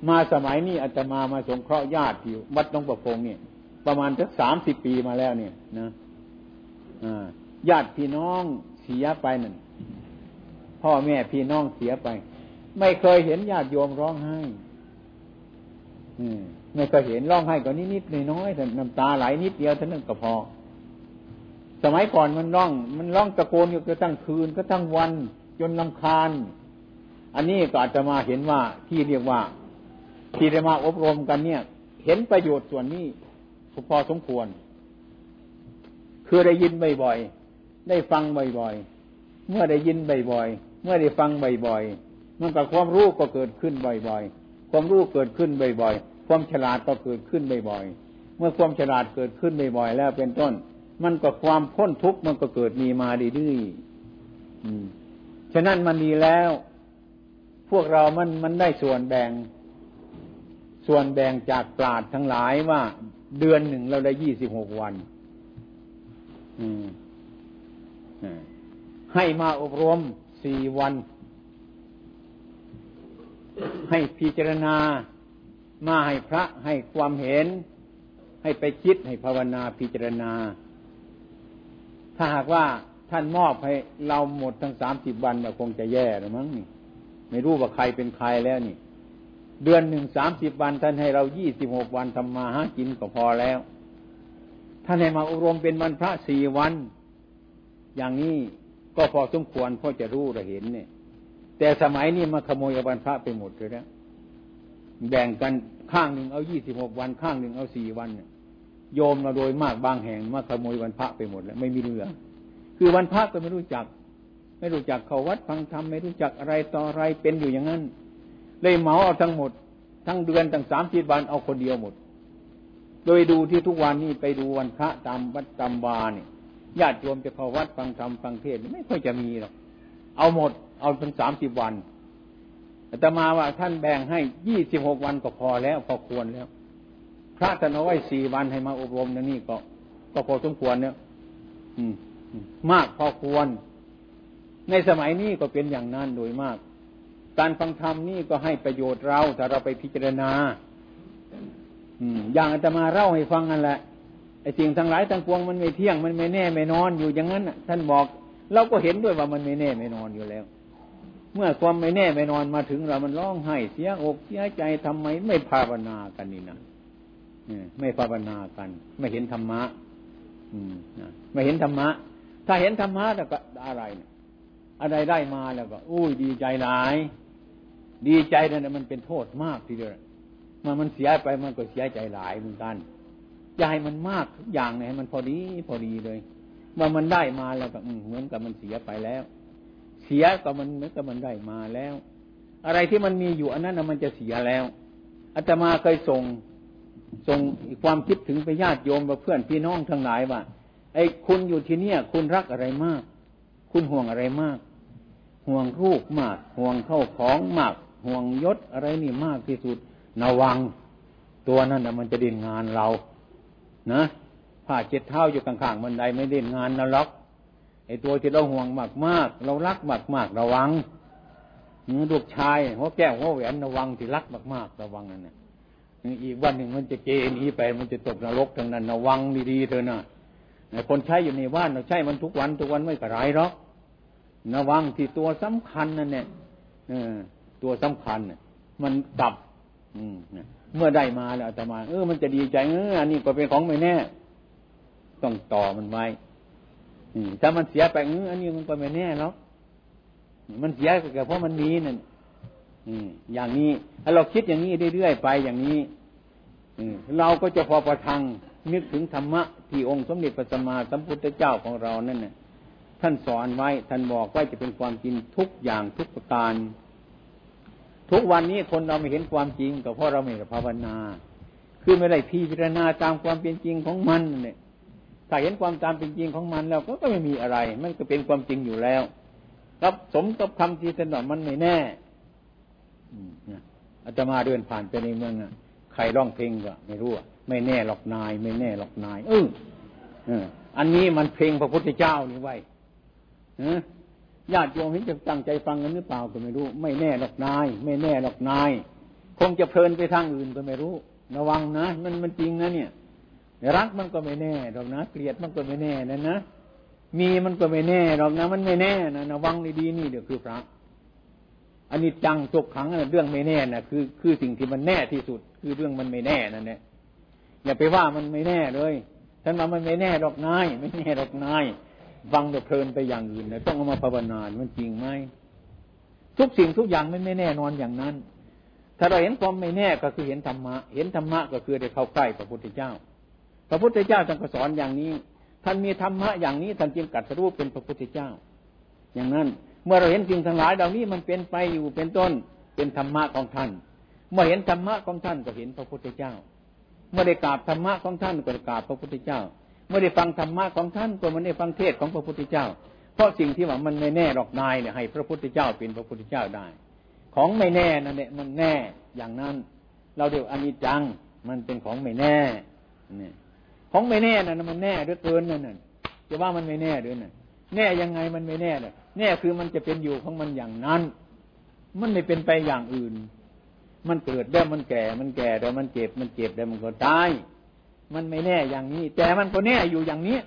[0.09, 3.39] มาสมัยนี้อาจจะมามาสงเคราะห์ญาติอยู่วัดน้องประพงเนี่ย
[3.87, 5.89] ประมาณสักสามสิบปีมาแล้วเนี่ยนะ
[7.69, 8.43] ญาติพี่น้อง
[8.83, 9.55] เสียไปนั่น
[10.83, 12.09] พ่อแม่พี่น้องเสียไป
[12.79, 14.39] ไม่เคยเห็นญาติโยมร้องไห้
[16.17, 16.29] ไม่
[16.91, 20.35] เคยเห็นร้องไห้ก็นิดนิดน้อยแต่น้ำตาไหลนิดเดียวเท่านั้นก็พอ
[21.83, 25.13] สมัยก่อนมันร้อง มันร้องตะโกนอยู่ก็ตั้งคืนก็ตั้งวัน
[25.61, 26.31] จนลำคาญ
[27.35, 29.41] อันนี้ก็อาจจะมาเห็นว่าที่เรียกว่า
[30.37, 31.61] ที่ได้มาอบรมกันเนี่ย
[32.05, 33.07] เห็นประโยชน์ส่วนนี้
[33.89, 34.47] พอสมควร
[36.29, 36.73] คือได้ยิน
[37.03, 38.23] บ่อยๆได้ฟัง
[38.59, 39.99] บ่อยๆเมื่อได้ยิน
[40.31, 41.31] บ่อยๆเมื่อได้ฟัง
[41.67, 45.51] บ่อยๆมันกับความรู้ก็เกิดขึ้นบ่อยๆความรู้เกิดขึ้น
[45.83, 50.53] บ่อยๆ ความฉลาดก็เกิดขึ้นบ่อยๆ เมื่อความฉลาดเกิดขึ้นบ่อยๆ แล้วเป็นต้น
[51.05, 53.57] มันก็ความพ้นทุกข์มันก็เกิดมีมาดื้อ
[55.53, 56.51] ฉะนั้นมันดีแล้ว
[57.71, 59.31] พวกเรามันมันได้ส่วนแบ่ง
[60.87, 62.81] ส่วนแบ่งจากปราดทั้งหลายว่า
[63.41, 64.95] เดือนหนึ่งเราได้ยี่สิบหกวัน
[66.61, 66.85] อืม
[69.15, 70.01] ให้มาอบรม
[70.45, 70.93] สี่วัน
[73.91, 74.77] ให้พิจารณา
[75.87, 77.47] มาให้พระให้ความเห็น
[78.43, 80.33] ให้ไปคิดให้ภาวนาพิจารณา
[82.17, 82.65] ถ้าหากว่า
[83.11, 83.75] ท่านมอบให้
[84.09, 86.67] เราหมดทั้งสามสิบวันเนี่ยคงจะแย่หรือมั้งนี่
[87.31, 88.77] ไม่รู้ว่าใครเป็นใครแล้วนี่
[89.65, 93.59] เดือนหนึ่งสามสิบวัน ท่านให้เรายี่สิบหกวันทำมาหากินก็พอแล้ว
[94.85, 96.73] ท่านให้มาอบรมเป็นวันพระสี่วัน
[97.97, 98.37] อย่างนี้
[98.97, 100.89] ก็พอสมควรพอจะรู้จะเห็นเนี่ย
[101.59, 103.85] แต่สมัยนี้มาขโมยวันพระไปหมดเลยนะ
[105.11, 105.53] แบ่งกัน
[105.93, 108.09] ข้างหนึ่งเอายี่สิบหกวัน ข้างหนึ่งเอาสี่วัน
[108.95, 112.05] โยมมาโดยมากบางแห่งมาขโมยวันพระไปหมดแล้วไม่มีเรือ
[112.79, 113.85] คือวันพระก็ไม่รู้จัก
[114.59, 117.83] ไม่รู้จักเขาวัดฟังธรรมไม่รู้จักอะไรต่ออะไรเป็นอยู่อย่างนั้น
[118.63, 119.51] เลยเหมาเอาทั้งหมด
[120.07, 121.95] ทั้งเดือนทั้งสามสิบวันเอาคนเดียวหมด
[123.07, 126.27] โดยดูที่ทุกวันนี้ไปดูวันพระตามวัดตามวาเนี่ย
[126.81, 129.53] ญาติโยมจะเข้าวัดฟังธรรมฟังเทศไม่ค่อยจะมีหรอก
[130.19, 130.51] เอาหมด
[130.81, 131.73] เอาเป็นสามสิบวัน
[133.01, 136.47] แต่มาว่าท่านแบ่งให้ยี่สิบหกวันก็พอแล้วพอควรแล้ว
[137.39, 139.57] พระท่านเอาไว้สี่วันให้มาอบรมนนี่ก็
[140.13, 140.95] ก็พอสมควรเนี่ย
[142.71, 143.47] มากพอควร
[144.71, 146.57] ในสมัยนี้ก็เป็นอย่างนั้นโดยมาก
[147.39, 150.31] การฟังธรรมนี่ก็ให้ประโยชน์เราถ้าเราไปพิจารณา
[152.01, 153.79] อืมอย่างอาตมาเล่าให้ฟังนั่นแหละ
[154.43, 158.07] ไอ้สิ่งทั้งหลายทั้งปวงมันไม่เที่ยงมันไม่แน่ไม่นอนอยู่อย่างนั้นท่านบอก
[158.53, 160.45] เราก็เห็นด้วยว่ามันไม่แน่ไม่นอนอยู่แล้ว
[161.35, 166.59] เมื่อความไม่แน่ไม่นอนมาถึงเรามันร้องไห้เสียอกเสียใจทำไมไม่ภาวนากันนี่นะ
[167.79, 168.69] ไม่ภาวนากัน
[168.99, 169.63] ไม่เห็นธรรมะ
[171.33, 171.89] ไม่เห็นธรรมะ
[172.47, 173.83] ถ้าเห็นธรรมะแล้วก็อะไร
[174.83, 176.95] อะไรได้มาแล้วก็อุ้ยดีใจหลาย
[178.09, 179.91] ดีใจนั่นมันเป็นโทษมากทีเดียว
[180.61, 182.77] เมื่อมันเสียไปมันก็เสียใจหลายเหมือนกัน
[183.57, 186.19] อย่าให้มันมากทุกอย่างเนี่ยให้มันพอดีพอดีเลย
[186.79, 189.23] ว่ามันได้มาแล้วก็เหมือนกับมันเสียไปแล้ว
[190.05, 191.95] เสียก็มันเหมือนกับมันได้มาแล้ว
[192.67, 194.65] อะไรที่มันมีอยู่อันนั้นมันจะเสียแล้ว
[195.35, 196.23] อาตมาเคยส่ง
[197.29, 197.39] ส่ง
[197.83, 200.41] ความคิดถึงไปญาติโยมกับเพื่อนพี่น้องทั้งหลายว่า
[200.95, 203.03] ไอ้คุณอยู่ที่เนี่ย คุณรักอะไรมาก
[203.73, 204.59] คุณห่วงอะไรมาก
[205.49, 207.75] ห่วงรูปมาก ห่วงเข้าของมาก
[208.07, 209.77] ห่วงยศอะไรนี่มากที่สุด
[210.23, 210.57] ระวัง
[211.49, 212.87] ตัวนั้นนะมันจะดินงานเรา
[213.93, 214.03] นะ
[214.67, 217.09] ผ้าเจ็ดเท้าอยู่ข้างๆบันไดไม่เล่นงานนะล็อก
[217.87, 220.71] ไอ้ตัวที่เราห่วงมากมากเรารักมากมากระวัง
[222.13, 225.35] ลูกชายหัวแก้วหัวแหวนระวังที่รักมากมากระวังนั่นนะ
[226.25, 227.09] อีกวันหนึ่งมันจะเก
[227.39, 229.19] นี้ไปมันจะตกนรกทั้งนั้นระวัง
[229.51, 229.99] ดีๆเถอะนะ
[230.89, 233.53] คนใช้อยู่ในบ้านเราใช้มันทุกวันทุกวันไม่กระไรหรอก
[234.55, 236.27] ระวังที่ตัวสำคัญนั่นเนี่ย
[237.63, 238.39] ตัวสำคัญเน่ย
[238.83, 239.35] มันดับ
[239.97, 240.17] อืม
[240.77, 243.95] เมื่อได้มาแล้วแต่มา เออมันจะดีใจเอออันนี้ก็เป็นของไม่แน่
[245.23, 246.05] ต้องต่อมันไว้
[247.41, 247.97] ถ้ามันเสียไป
[248.31, 249.33] อันนี้มันก็ไม่แน่แล้ว
[250.63, 251.97] มันเสียก็เพราะมันมีนั่น
[253.35, 253.71] อย่างนี้
[254.03, 255.79] ถ้าเราคิดอย่างนี้เรื่อยๆไปอย่างนี้
[257.19, 258.23] เราก็จะพอประทัง
[258.73, 262.35] นึกถึงธรรมะที่องค์สมเด็จพระสัมมาสัมพุทธเจ้าของเรานั่นน่ะ
[263.01, 266.55] ท่านสอนไว้ ท่านบอกไว้จะเป็นความจริงทุกอย่างทุกประการ
[268.11, 270.97] ทุกวันนี้คนเราไม่เห็นความจริงก็เพราะเราไม่ภาวนา
[271.83, 274.57] คือไม่ได้พิจารณาตามความเป็นจริงของมันเนี่ย
[275.35, 279.03] ถ้าเห็นความตามเป็นจริงของมันแล้วก็ก็ไม่มีอะไร มันก็เป็นความจริงอยู่แล้ว
[279.83, 281.77] ครับสมกับคำที่ท่านอมันไม่แน่
[284.05, 285.53] อาตมาเดินผ่านไปในเมืองอะ
[285.95, 287.11] ใครร้องเพลงก็ไม่รู้
[287.49, 289.47] ไม่แน่หรอกนาย ไม่แน่หรอกนาย เออ
[290.79, 292.55] อันนี้มันเพลงพระพุทธเจ้านี่ไว้
[294.53, 298.71] ญาติโยมเห็นจะตั้งใจฟังกันหรือเปล่าก็ไม่รู้ ไม่แน่หรอกนาย ไม่แน่หรอกนาย
[299.39, 300.95] คงจะเพลินไปทางอื่นก็ไม่รู้
[301.37, 302.91] ระวังนะมันมันจริงนะเนี่ย
[303.77, 306.37] รักมันก็ไม่แน่หรอกนะเกลียดมันก็ไม่แน่นะนะ
[307.19, 310.59] มีมันก็ไม่แน่หรอกนะมันไม่แน่นะระวังดีๆนี่เดี๋ยวคือพระ
[311.91, 316.79] อันนี้จังทุกขังเรื่องไม่แน่นะคือคือสิ่งที่มันแน่ที่สุด คือเรื่องมันไม่แน่นั่นแหละ
[317.65, 318.95] อย่าไปว่ามันไม่แน่เลย
[319.45, 321.65] ท่านว่ามันไม่แน่ดอกนายไม่แน่ดอกนาย
[322.33, 325.07] ฟังแต่เพลินไปอย่างอื่นนะต้องเอามาภาวนามันจริงไหม
[326.39, 328.15] ทุกสิ่งทุกอย่างไม่ไม่แน่นอนอย่างนั้น
[328.99, 332.91] ถ้าเราเห็นความไม่แน่ก็คือเห็นธรรมะ เห็นธรรมะก็คือได้เข้าใกล้พระพุทธเจ้า
[333.69, 335.13] พระพุทธเจ้าท่านก็สอนอย่างนี้
[335.65, 338.29] ท่านมีธรรมะอย่างนี้ท่านจึงกัดสรู้เป็นพระพุทธเจ้า
[339.15, 339.47] อย่างนั้น
[339.85, 342.33] เมื่อเราเห็นสิ่งทั้งหลายเหล่านี้มันเป็นไปอยู่เป็นต้น
[342.77, 343.71] เป็นธรรมะของท่าน
[344.33, 346.33] เมื่อเห็นธรรมะของท่านก็เห็นพระพุทธเจ้า
[347.13, 349.41] เมื่อได้กราบธรรมะของท่านก็ได้กราบพระพุทธเจ้า
[349.89, 352.67] เมื่อได้ฟังธรรมะของท่านก็มันได้ฟังเทศของพระพุทธเจ้า
[353.15, 356.67] เพราะสิ่งที่ว่ามันไม่แน่หรอกนายเนี่ยให้ พระพุทธเจ้าเป็นพระพุทธเจ้าได้
[357.35, 358.75] ของไม่แน่นั่นเนี่ยมันแน่
[359.17, 359.55] อย่างนั้น
[360.17, 361.01] เราเดี๋ยวอนิจจัง
[361.49, 362.37] มันเป็นของไม่แน่
[363.19, 363.35] เนี่ย
[363.97, 365.77] ของไม่แน่นั่นมันแน่ด้วยเกินนั่นน่ะ
[366.29, 367.33] จะว่ามันไม่แน่ด้วยน่ะ
[367.75, 371.03] แน่ยังไงมันไม่แน่เลยแน่คือมันจะเป็นอยู่ของมันอย่างนั้น
[372.01, 373.15] มันไม่เป็นไปอย่างอื่น
[374.09, 377.31] มันเกิดแล้วมันแก่ มันแก่แล้วมันเจ็บ มันเจ็บแล้วมันก็ตาย
[378.15, 380.39] มันไม่แน่อย่างนี้ แต่มันก็แน่อยู่อย่างนี้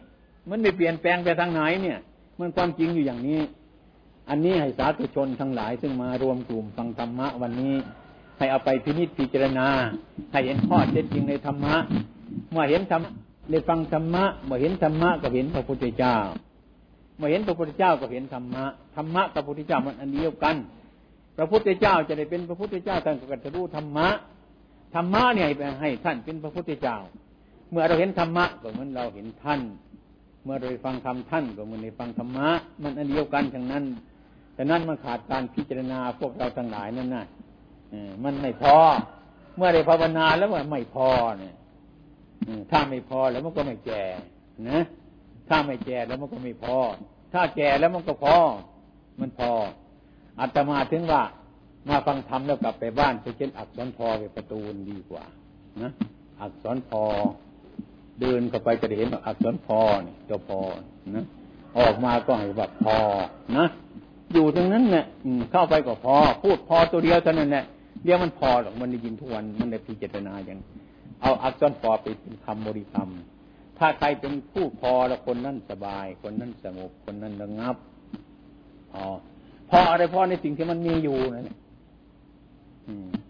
[0.50, 1.98] มันไม่เปลี่ยนแปลงไปทางไหนเนี่ย
[2.40, 3.42] มันความจริงอยู่อย่างนี้
[4.30, 7.76] อันนี้ให้สาธุชนทั้งหลาย ซึ่งมารวมกลุ่มฟังธรรมะวันนี้
[8.38, 9.68] ให้เอาไปพินิจพิจารณา
[10.32, 11.76] ให้เห็นข้อเท็จจริงในธรรมะ
[12.52, 13.12] เมื่อเห็นธรรมะ
[13.50, 16.16] ได้ฟังธรรมะเมื่อเห็นธรรมะก็เห็นพระพุทธเจ้า
[17.18, 20.56] เมื่อเห็นพระพุทธเจ้าก็เห็นธรรมะ ธรรมะกับพระพุทธเจ้ามันอันเดียวกัน
[21.38, 24.08] พระพุทธเจ้าจะได้เป็นพระพุทธเจ้าท่านก็จะรู้ธรรมะ
[24.96, 25.46] ธรรมะเนี่ย
[25.82, 26.98] ให้ท่านเป็นพระพุทธเจ้า
[27.72, 29.62] เมื่อเราเห็นธรรมะก็เหมือนเราเห็นท่าน
[30.44, 32.48] เมื่อเราฟังธรรมท่านก็เหมือนในฟังธรรมะ
[32.84, 33.84] มันอันเดียวกันทั้งนั้น
[34.54, 37.26] แต่นั้นมันขาดการพิจารณาพวกเราทั้งหลายนั่นน่ะ
[38.24, 38.76] มันไม่พอ
[39.58, 41.08] เมื่อได้ภาวนาแล้วมันไม่พอ
[41.40, 41.54] เนี่ย
[42.72, 44.04] ถ้าไม่พอแล้วมันก็ไม่แก่
[44.70, 44.80] นะ
[45.50, 46.78] ถ้าไม่แก่แล้วมันก็ไม่พอ
[47.34, 48.38] ถ้าแก่แล้วมันก็พอ
[49.20, 49.52] มันพอ
[50.40, 51.24] อาตมาถึงว่า
[51.90, 55.24] มาฟังธรรมแล้วกลับไปบ้านไปเช่นอักษรพอไปประตูนดีกว่า
[55.82, 55.92] นะ
[56.42, 57.04] อักษรพอ
[58.22, 60.60] เดินเข้าไปจะได้เห็นอักษรพอนี่ตัวพอ
[61.16, 61.26] นะ
[61.78, 62.98] ออกมาก็ให้แบบพอ
[63.58, 63.66] นะ
[64.34, 65.06] อยู่ตรงนั้นเนี่ย
[65.52, 67.66] เข้าไปก็พอ พูดพอตัวเดียวเท่านั้นแหละ
[68.04, 70.60] เดียวมันพอหรอกมันได้ยินทุกวันมันได้พิจารณาอย่าง
[71.22, 73.10] เอาอักษรพอไปเป็นคำบริกรรม
[73.78, 77.76] ถ้าใครเป็นผู้พอแล้วคนนั้นสบาย คนนั้นสงบคนนั้นระงับ
[78.92, 79.04] พอ
[79.70, 81.58] พออะไรพอในสิ่งที่มันมีอยู่นั่นแหละ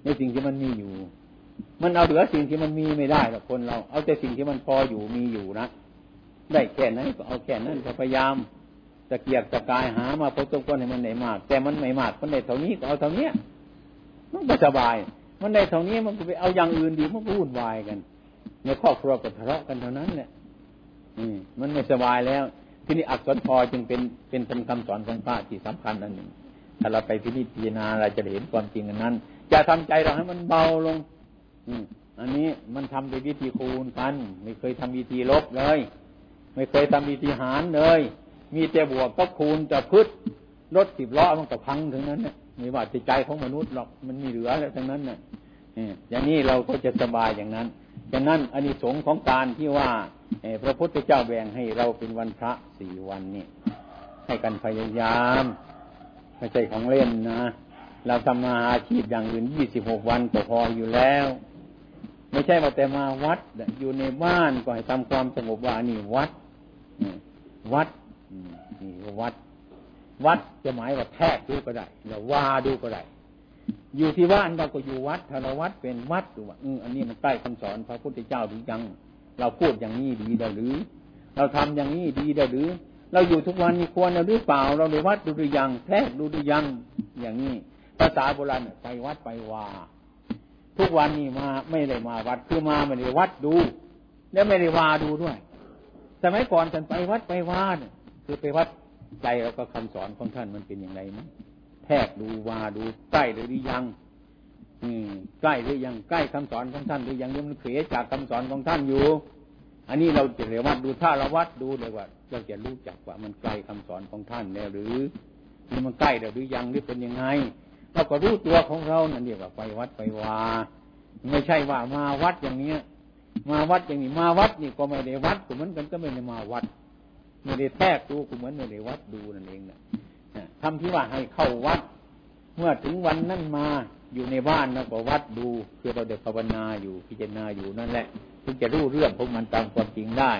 [0.04, 0.92] ในสิ่งที่มันมีอยู่
[1.82, 5.68] มันเอาเหลือสิ่งที่มันมีไม่ได้หรอกคนเรา เอาแต่สิ่งที่มันพออยู่มีอยู่นะ
[6.54, 8.36] ได้แค่นั้นก็เอาแค่นั้นพยายาม
[9.10, 13.28] ตะเกียกตะกายหามาพอตัวคนให้มันไหนมาก แต่มันไม่มากมันได้เท่านี้ก็เอาเท่านี้
[14.34, 14.96] มันก็สบาย
[15.42, 17.98] มันได้เท่านี้มันก็ไปเอาอย่างอื่นดีมันก็วุ่นวายกัน
[18.66, 20.30] ในครอบครัวก็ทะเลาะกันเท่านั้นแหละ
[21.60, 22.44] มันไม่สบายแล้ว
[22.86, 26.30] ที่นี่อักษรพอจึงเป็นเป็นเป็นคำสอนของพระที่สำคัญอันหนึ่ง
[26.80, 29.14] ถ้าเราไปพิจารณาเราจะเห็นความจริงอันนั้น
[29.52, 30.98] จะทำใจเราให้มันเบาลง
[31.68, 31.74] อื
[32.20, 34.14] อันนี้มันทำด้วยวิธีคูณกัน
[34.44, 35.80] ไม่เคยทำวิธีลบเลย
[36.56, 38.00] ไม่เคยทำวิธีหารเลย
[38.56, 40.08] มีแต่บวกก็คูณจะพืช
[40.76, 45.20] รถสิบล้อมันก็พังถึงนั้นเนี่ย ไม่ว่าจิตใจของมนุษย์หรอกมันมีเหลือแล้วทั้งนั้นเนี่ย
[46.10, 47.68] อย่างนี้เราก็จะสบายอย่างนั้น
[48.14, 49.90] ดังนั้นอานิสงส์ของการที่ว่า
[50.64, 53.46] พระพุทธเจ้าแบ่งให้เราเป็นวันพระสี่วันนี่
[54.26, 55.44] ให้กันพยายาม
[56.38, 57.42] ไม่ใช่ของเล่นนะ
[58.08, 61.26] เราทำมาอาชีพอย่างอื่นยี่สิบหกวันก็พออยู่แล้ว
[62.32, 63.40] ไม่ใช่ว่าแต่มาวัด
[63.80, 66.30] อยู่ในบ้านก็ให้ทำความสงบว่านี่วัด
[67.74, 67.88] วัด
[68.82, 69.34] นี่วัด
[70.26, 73.02] วัดจะหมายว่าแทกดูก็ได้หรือว่าดูก็ได้
[73.98, 78.82] อยู่ที่บ้านเราก็อยู่วัดถ้าเราวัดเป็นวัดดูว่าอืออันนี้มันใต้คำสอนพระพุทธเจ้าหรือยัง
[79.40, 80.76] เราพูดอย่างนี้ดีได้หรือ
[81.36, 82.68] เราทำอย่างนี้ดีได้หรือ
[83.14, 86.64] เราอยู่ทุกวันมีควรหรือเปล่า เราดูวัดดูหรือยังแท้ดูหรือยัง
[87.22, 87.54] อย่างนี้
[88.00, 89.66] ภาษาโบราณไปวัดไปวา
[90.78, 93.56] ทุกวันนี้มาไม่ได้มาวัดคือมาไม่ได้วัดดู
[94.34, 95.38] แล้วไม่ได้วาดูด้วย
[96.24, 97.92] สมัยก่อนฉันไปวัดไปวาเนี่ย
[98.26, 98.68] คือไปวัด
[99.24, 101.28] ใจเราก็คำสอนของท่านมันเป็นอย่างไรนะ
[101.86, 103.84] แทกดูวาดูใกล้หรือยัง
[104.84, 105.10] อืม
[105.42, 109.06] ใกล้หรือยังใกล้คำสอนของท่านหรือยังยังมันเสียจากคำสอนของท่านอยู่
[109.90, 114.96] อันนี้เราจะเรียกว่าดูถ้าเราวัดดูเลยว่าเราจะรู้จักว่ามันใกล้คำสอนของท่านแล้วหรือ
[115.70, 117.24] นี่มันใกล้หรือยังหรือเป็นยังไง
[117.94, 120.38] เราก็รู้ตัวของเรานั่นเรียกว่าไปวัดไปวา
[121.32, 122.78] ไม่ใช่ว่ามาวัดอย่างเนี้ย
[123.50, 126.64] มาวัดอย่างนี้มาวัดนี่ก็ไม่ได้วัดก็เหมือนกันก็ไม่ได้มาวัด
[127.48, 129.78] ไม่ได้แทกดูก็เหมือนไม่ได้วัดดูนั่นเองนะ
[130.62, 131.80] ทำที่ว่าให้เข้าวัด
[132.58, 133.68] เมื่อถึงวันนั้นมา
[134.14, 135.48] อยู่ในบ้านแล้วก็วัดดู
[135.80, 138.06] คือเราเด็กภาวนาอยู่พิจารณาอยู่นั่นแหละ
[138.44, 140.34] ถึงจะรู้เรื่องพวกมันตามความจริงได้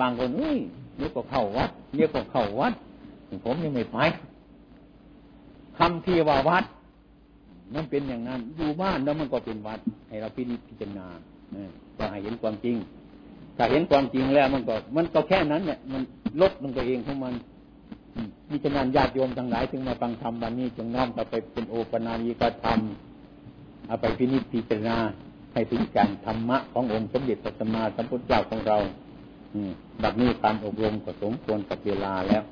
[0.00, 0.58] บางคนเอ้ย
[0.96, 2.72] เรียกก็เข้าวัดเรียกก็เข้าวัด
[3.44, 3.98] ผมยังไม่ไป
[5.78, 6.64] คำที่ว่าวัด
[7.74, 11.06] มันเป็นอย่างนั้นอยู่บ้านแล้วมันก็เป็นวัด ให้เราพิพิจารณา
[11.98, 12.76] ก็ให้เห็นความจริง
[13.56, 16.02] ถ้าเห็นความจริงแล้วมันก็ มันก็แค่นั้นเนี่ยมัน
[16.40, 17.34] ลดลงตัวเองของมัน
[18.50, 22.78] มีฉะนั้นญาติโยมทั้งหลายถึงมาฟังธรรมวันนี้จงน้อมเอาไปเป็นโอปนาญิกธรรม
[23.88, 24.96] เอาไปพินิจพิจารณา
[25.52, 28.76] ให้ถึงการธรรมะขององค์สมเด็จพระสัมมาสัมพุทธเจ้าของเรา
[29.54, 29.60] อื
[30.00, 32.42] แบบนี้การอบรมก็สมควรกับเวลาแล้ว